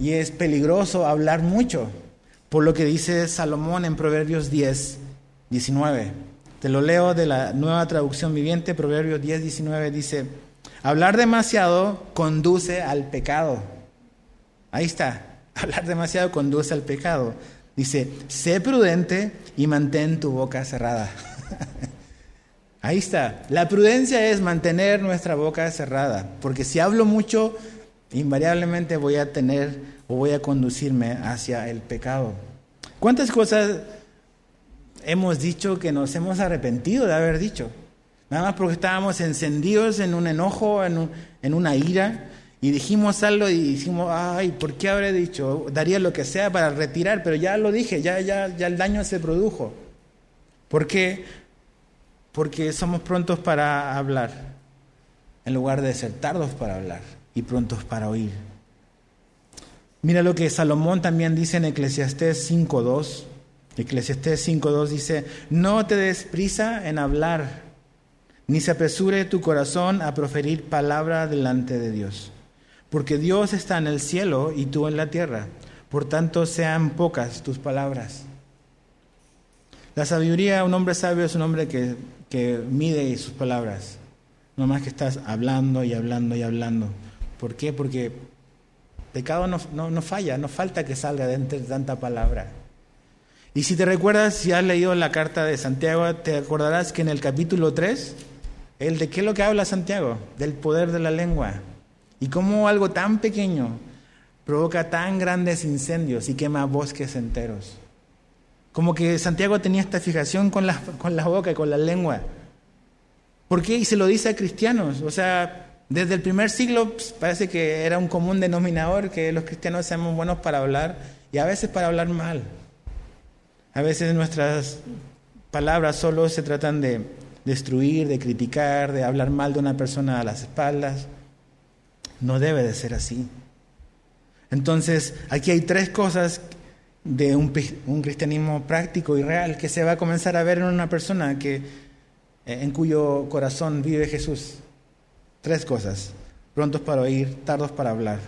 y 0.00 0.10
es 0.10 0.32
peligroso 0.32 1.06
hablar 1.06 1.42
mucho? 1.42 1.88
Por 2.48 2.64
lo 2.64 2.74
que 2.74 2.84
dice 2.84 3.28
Salomón 3.28 3.84
en 3.84 3.94
Proverbios 3.94 4.50
10, 4.50 4.98
19. 5.50 6.10
Te 6.58 6.68
lo 6.70 6.80
leo 6.80 7.14
de 7.14 7.26
la 7.26 7.52
nueva 7.52 7.86
traducción 7.86 8.34
viviente, 8.34 8.74
Proverbios 8.74 9.22
10, 9.22 9.42
19, 9.42 9.92
dice, 9.92 10.26
hablar 10.82 11.16
demasiado 11.16 12.02
conduce 12.14 12.82
al 12.82 13.10
pecado. 13.10 13.62
Ahí 14.72 14.86
está, 14.86 15.36
hablar 15.54 15.86
demasiado 15.86 16.32
conduce 16.32 16.74
al 16.74 16.82
pecado. 16.82 17.34
Dice, 17.76 18.10
sé 18.26 18.60
prudente 18.60 19.30
y 19.56 19.68
mantén 19.68 20.18
tu 20.18 20.32
boca 20.32 20.64
cerrada. 20.64 21.08
Ahí 22.82 22.98
está. 22.98 23.44
La 23.48 23.68
prudencia 23.68 24.28
es 24.28 24.40
mantener 24.40 25.00
nuestra 25.02 25.36
boca 25.36 25.70
cerrada, 25.70 26.28
porque 26.40 26.64
si 26.64 26.80
hablo 26.80 27.04
mucho, 27.04 27.56
invariablemente 28.12 28.96
voy 28.96 29.14
a 29.16 29.32
tener 29.32 29.78
o 30.08 30.16
voy 30.16 30.32
a 30.32 30.42
conducirme 30.42 31.12
hacia 31.12 31.68
el 31.70 31.78
pecado. 31.78 32.32
¿Cuántas 32.98 33.30
cosas 33.30 33.78
hemos 35.04 35.38
dicho 35.38 35.78
que 35.78 35.92
nos 35.92 36.12
hemos 36.16 36.40
arrepentido 36.40 37.06
de 37.06 37.14
haber 37.14 37.38
dicho? 37.38 37.70
Nada 38.30 38.46
más 38.46 38.54
porque 38.54 38.74
estábamos 38.74 39.20
encendidos 39.20 40.00
en 40.00 40.14
un 40.14 40.26
enojo, 40.26 40.84
en, 40.84 41.54
una 41.54 41.76
ira, 41.76 42.30
y 42.60 42.72
dijimos 42.72 43.22
algo 43.22 43.48
y 43.48 43.74
dijimos, 43.74 44.08
ay, 44.10 44.52
¿por 44.58 44.74
qué 44.74 44.88
habré 44.88 45.12
dicho? 45.12 45.66
Daría 45.72 46.00
lo 46.00 46.12
que 46.12 46.24
sea 46.24 46.50
para 46.50 46.70
retirar, 46.70 47.22
pero 47.22 47.36
ya 47.36 47.56
lo 47.58 47.70
dije, 47.70 48.02
ya, 48.02 48.20
ya, 48.20 48.48
ya 48.56 48.66
el 48.66 48.76
daño 48.76 49.04
se 49.04 49.20
produjo. 49.20 49.72
¿Por 50.68 50.86
qué? 50.86 51.41
Porque 52.32 52.72
somos 52.72 53.02
prontos 53.02 53.38
para 53.38 53.96
hablar, 53.96 54.30
en 55.44 55.54
lugar 55.54 55.82
de 55.82 55.94
ser 55.94 56.12
tardos 56.12 56.50
para 56.50 56.76
hablar 56.76 57.02
y 57.34 57.42
prontos 57.42 57.84
para 57.84 58.08
oír. 58.08 58.32
Mira 60.00 60.22
lo 60.22 60.34
que 60.34 60.50
Salomón 60.50 61.02
también 61.02 61.34
dice 61.34 61.58
en 61.58 61.66
Eclesiastés 61.66 62.50
5.2. 62.50 63.24
Eclesiastés 63.76 64.48
5.2 64.48 64.88
dice, 64.88 65.26
no 65.50 65.86
te 65.86 65.96
des 65.96 66.24
prisa 66.24 66.88
en 66.88 66.98
hablar, 66.98 67.62
ni 68.46 68.60
se 68.60 68.72
apresure 68.72 69.24
tu 69.24 69.40
corazón 69.40 70.02
a 70.02 70.12
proferir 70.14 70.64
palabra 70.64 71.26
delante 71.26 71.78
de 71.78 71.90
Dios 71.90 72.32
porque 72.92 73.16
Dios 73.16 73.54
está 73.54 73.78
en 73.78 73.86
el 73.86 74.00
cielo 74.00 74.52
y 74.54 74.66
tú 74.66 74.86
en 74.86 74.98
la 74.98 75.06
tierra. 75.06 75.46
Por 75.88 76.04
tanto, 76.04 76.44
sean 76.44 76.90
pocas 76.90 77.42
tus 77.42 77.58
palabras. 77.58 78.24
La 79.94 80.04
sabiduría, 80.04 80.62
un 80.62 80.74
hombre 80.74 80.94
sabio 80.94 81.24
es 81.24 81.34
un 81.34 81.40
hombre 81.40 81.68
que, 81.68 81.96
que 82.32 82.64
mide 82.66 83.14
sus 83.18 83.34
palabras. 83.34 83.98
No 84.56 84.66
más 84.66 84.80
que 84.80 84.88
estás 84.88 85.20
hablando 85.26 85.84
y 85.84 85.92
hablando 85.92 86.34
y 86.34 86.42
hablando. 86.42 86.88
¿Por 87.38 87.56
qué? 87.56 87.74
Porque 87.74 88.10
pecado 89.12 89.46
no, 89.46 89.60
no, 89.90 90.00
falla, 90.00 90.38
no 90.38 90.48
falta 90.48 90.86
que 90.86 90.96
salga 90.96 91.26
de 91.26 91.34
entre 91.34 91.60
tanta 91.60 92.00
palabra. 92.00 92.50
Y 93.52 93.64
si 93.64 93.76
te 93.76 93.84
recuerdas, 93.84 94.32
si 94.32 94.50
has 94.50 94.64
leído 94.64 94.94
la 94.94 95.12
carta 95.12 95.44
de 95.44 95.58
Santiago, 95.58 96.16
te 96.16 96.38
acordarás 96.38 96.94
que 96.94 97.02
en 97.02 97.10
el 97.10 97.20
capítulo 97.20 97.74
3, 97.74 98.16
el 98.78 98.96
de 98.96 99.10
qué 99.10 99.20
es 99.20 99.26
lo 99.26 99.34
que 99.34 99.42
habla 99.42 99.66
Santiago, 99.66 100.16
del 100.38 100.54
poder 100.54 100.90
de 100.90 101.00
la 101.00 101.10
lengua. 101.10 101.60
Y 102.18 102.28
cómo 102.28 102.66
algo 102.66 102.92
tan 102.92 103.18
pequeño 103.18 103.76
provoca 104.46 104.88
tan 104.88 105.18
grandes 105.18 105.66
incendios 105.66 106.30
y 106.30 106.34
quema 106.34 106.64
bosques 106.64 107.14
enteros. 107.14 107.76
Como 108.72 108.94
que 108.94 109.18
Santiago 109.18 109.60
tenía 109.60 109.82
esta 109.82 110.00
fijación 110.00 110.50
con 110.50 110.66
la, 110.66 110.80
con 110.98 111.14
la 111.14 111.24
boca 111.24 111.50
y 111.50 111.54
con 111.54 111.70
la 111.70 111.78
lengua. 111.78 112.20
¿Por 113.48 113.60
qué? 113.62 113.76
Y 113.76 113.84
se 113.84 113.96
lo 113.96 114.06
dice 114.06 114.30
a 114.30 114.36
cristianos. 114.36 115.02
O 115.02 115.10
sea, 115.10 115.82
desde 115.90 116.14
el 116.14 116.22
primer 116.22 116.48
siglo 116.48 116.90
pues, 116.92 117.12
parece 117.12 117.48
que 117.48 117.84
era 117.84 117.98
un 117.98 118.08
común 118.08 118.40
denominador 118.40 119.10
que 119.10 119.30
los 119.30 119.44
cristianos 119.44 119.84
seamos 119.84 120.16
buenos 120.16 120.38
para 120.38 120.58
hablar 120.58 120.96
y 121.32 121.38
a 121.38 121.44
veces 121.44 121.68
para 121.68 121.88
hablar 121.88 122.08
mal. 122.08 122.42
A 123.74 123.82
veces 123.82 124.14
nuestras 124.14 124.78
palabras 125.50 125.96
solo 125.96 126.30
se 126.30 126.42
tratan 126.42 126.80
de 126.80 127.02
destruir, 127.44 128.08
de 128.08 128.18
criticar, 128.18 128.92
de 128.92 129.04
hablar 129.04 129.30
mal 129.30 129.52
de 129.52 129.58
una 129.58 129.76
persona 129.76 130.20
a 130.20 130.24
las 130.24 130.42
espaldas. 130.42 131.08
No 132.20 132.38
debe 132.38 132.62
de 132.62 132.72
ser 132.72 132.94
así. 132.94 133.28
Entonces, 134.50 135.14
aquí 135.30 135.50
hay 135.50 135.62
tres 135.62 135.88
cosas 135.88 136.40
de 137.04 137.34
un, 137.34 137.52
cristianismo 138.02 138.62
práctico 138.62 139.18
y 139.18 139.22
real 139.22 139.56
que 139.56 139.68
se 139.68 139.82
va 139.82 139.92
a 139.92 139.96
comenzar 139.96 140.36
a 140.36 140.42
ver 140.42 140.58
en 140.58 140.64
una 140.64 140.88
persona 140.88 141.38
que, 141.38 141.56
eh, 141.56 141.62
en 142.46 142.70
cuyo 142.70 143.28
corazón 143.28 143.82
vive 143.82 144.06
Jesús. 144.06 144.58
Tres 145.40 145.64
cosas. 145.64 146.12
Prontos 146.54 146.80
para 146.82 147.02
oír, 147.02 147.44
tardos 147.44 147.72
para 147.72 147.90
hablar, 147.90 148.20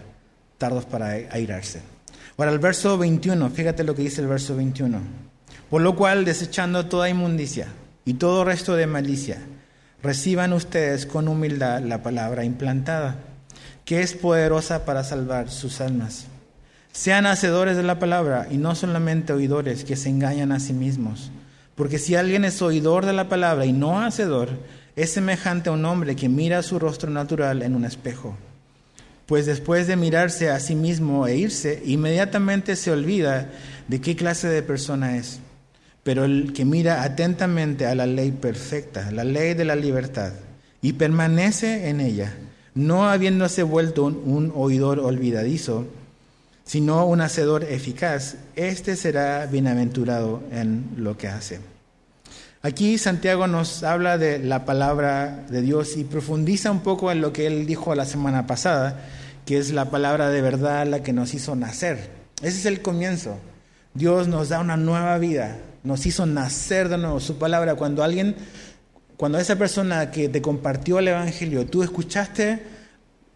tardos 0.58 0.84
para 0.84 1.08
airarse. 1.08 1.80
Ahora, 2.36 2.50
el 2.50 2.58
verso 2.58 2.98
21, 2.98 3.50
fíjate 3.50 3.84
lo 3.84 3.94
que 3.94 4.02
dice 4.02 4.20
el 4.20 4.26
verso 4.26 4.56
21. 4.56 4.98
Por 5.70 5.82
lo 5.82 5.94
cual, 5.94 6.24
desechando 6.24 6.86
toda 6.86 7.08
inmundicia 7.08 7.68
y 8.04 8.14
todo 8.14 8.44
resto 8.44 8.74
de 8.74 8.86
malicia, 8.86 9.38
reciban 10.02 10.52
ustedes 10.52 11.06
con 11.06 11.28
humildad 11.28 11.80
la 11.82 12.02
palabra 12.02 12.44
implantada, 12.44 13.16
que 13.84 14.00
es 14.00 14.14
poderosa 14.14 14.84
para 14.84 15.04
salvar 15.04 15.50
sus 15.50 15.80
almas. 15.80 16.26
Sean 16.94 17.26
hacedores 17.26 17.76
de 17.76 17.82
la 17.82 17.98
palabra 17.98 18.46
y 18.52 18.56
no 18.56 18.76
solamente 18.76 19.32
oidores 19.32 19.84
que 19.84 19.96
se 19.96 20.10
engañan 20.10 20.52
a 20.52 20.60
sí 20.60 20.72
mismos. 20.72 21.32
Porque 21.74 21.98
si 21.98 22.14
alguien 22.14 22.44
es 22.44 22.62
oidor 22.62 23.04
de 23.04 23.12
la 23.12 23.28
palabra 23.28 23.66
y 23.66 23.72
no 23.72 24.00
hacedor, 24.00 24.50
es 24.94 25.10
semejante 25.10 25.70
a 25.70 25.72
un 25.72 25.84
hombre 25.86 26.14
que 26.14 26.28
mira 26.28 26.62
su 26.62 26.78
rostro 26.78 27.10
natural 27.10 27.62
en 27.62 27.74
un 27.74 27.84
espejo. 27.84 28.36
Pues 29.26 29.44
después 29.44 29.88
de 29.88 29.96
mirarse 29.96 30.50
a 30.50 30.60
sí 30.60 30.76
mismo 30.76 31.26
e 31.26 31.36
irse, 31.36 31.82
inmediatamente 31.84 32.76
se 32.76 32.92
olvida 32.92 33.50
de 33.88 34.00
qué 34.00 34.14
clase 34.14 34.46
de 34.46 34.62
persona 34.62 35.16
es. 35.16 35.40
Pero 36.04 36.24
el 36.24 36.52
que 36.52 36.64
mira 36.64 37.02
atentamente 37.02 37.86
a 37.86 37.96
la 37.96 38.06
ley 38.06 38.30
perfecta, 38.30 39.10
la 39.10 39.24
ley 39.24 39.54
de 39.54 39.64
la 39.64 39.74
libertad, 39.74 40.32
y 40.80 40.92
permanece 40.92 41.88
en 41.88 42.00
ella, 42.00 42.34
no 42.76 43.08
habiéndose 43.08 43.64
vuelto 43.64 44.04
un, 44.04 44.52
oidor 44.54 45.00
olvidadizo, 45.00 45.88
sino 46.64 47.06
un 47.06 47.20
hacedor 47.20 47.64
eficaz, 47.64 48.36
éste 48.56 48.96
será 48.96 49.46
bienaventurado 49.46 50.42
en 50.50 50.84
lo 50.96 51.16
que 51.16 51.28
hace. 51.28 51.60
Aquí 52.62 52.96
Santiago 52.96 53.46
nos 53.46 53.82
habla 53.82 54.16
de 54.16 54.38
la 54.38 54.64
palabra 54.64 55.44
de 55.50 55.60
Dios 55.60 55.98
y 55.98 56.04
profundiza 56.04 56.70
un 56.70 56.80
poco 56.80 57.12
en 57.12 57.20
lo 57.20 57.30
que 57.30 57.46
él 57.46 57.66
dijo 57.66 57.94
la 57.94 58.06
semana 58.06 58.46
pasada, 58.46 59.02
que 59.44 59.58
es 59.58 59.70
la 59.70 59.90
palabra 59.90 60.30
de 60.30 60.40
verdad 60.40 60.86
la 60.86 61.02
que 61.02 61.12
nos 61.12 61.34
hizo 61.34 61.54
nacer. 61.54 62.08
Ese 62.40 62.58
es 62.58 62.66
el 62.66 62.80
comienzo. 62.80 63.36
Dios 63.92 64.28
nos 64.28 64.48
da 64.48 64.60
una 64.60 64.78
nueva 64.78 65.18
vida, 65.18 65.58
nos 65.82 66.06
hizo 66.06 66.24
nacer 66.24 66.88
de 66.88 66.96
nuevo. 66.96 67.20
Su 67.20 67.36
palabra, 67.36 67.74
cuando 67.74 68.02
alguien, 68.02 68.34
cuando 69.18 69.38
esa 69.38 69.56
persona 69.56 70.10
que 70.10 70.30
te 70.30 70.40
compartió 70.40 70.98
el 70.98 71.08
Evangelio, 71.08 71.66
tú 71.66 71.82
escuchaste 71.82 72.62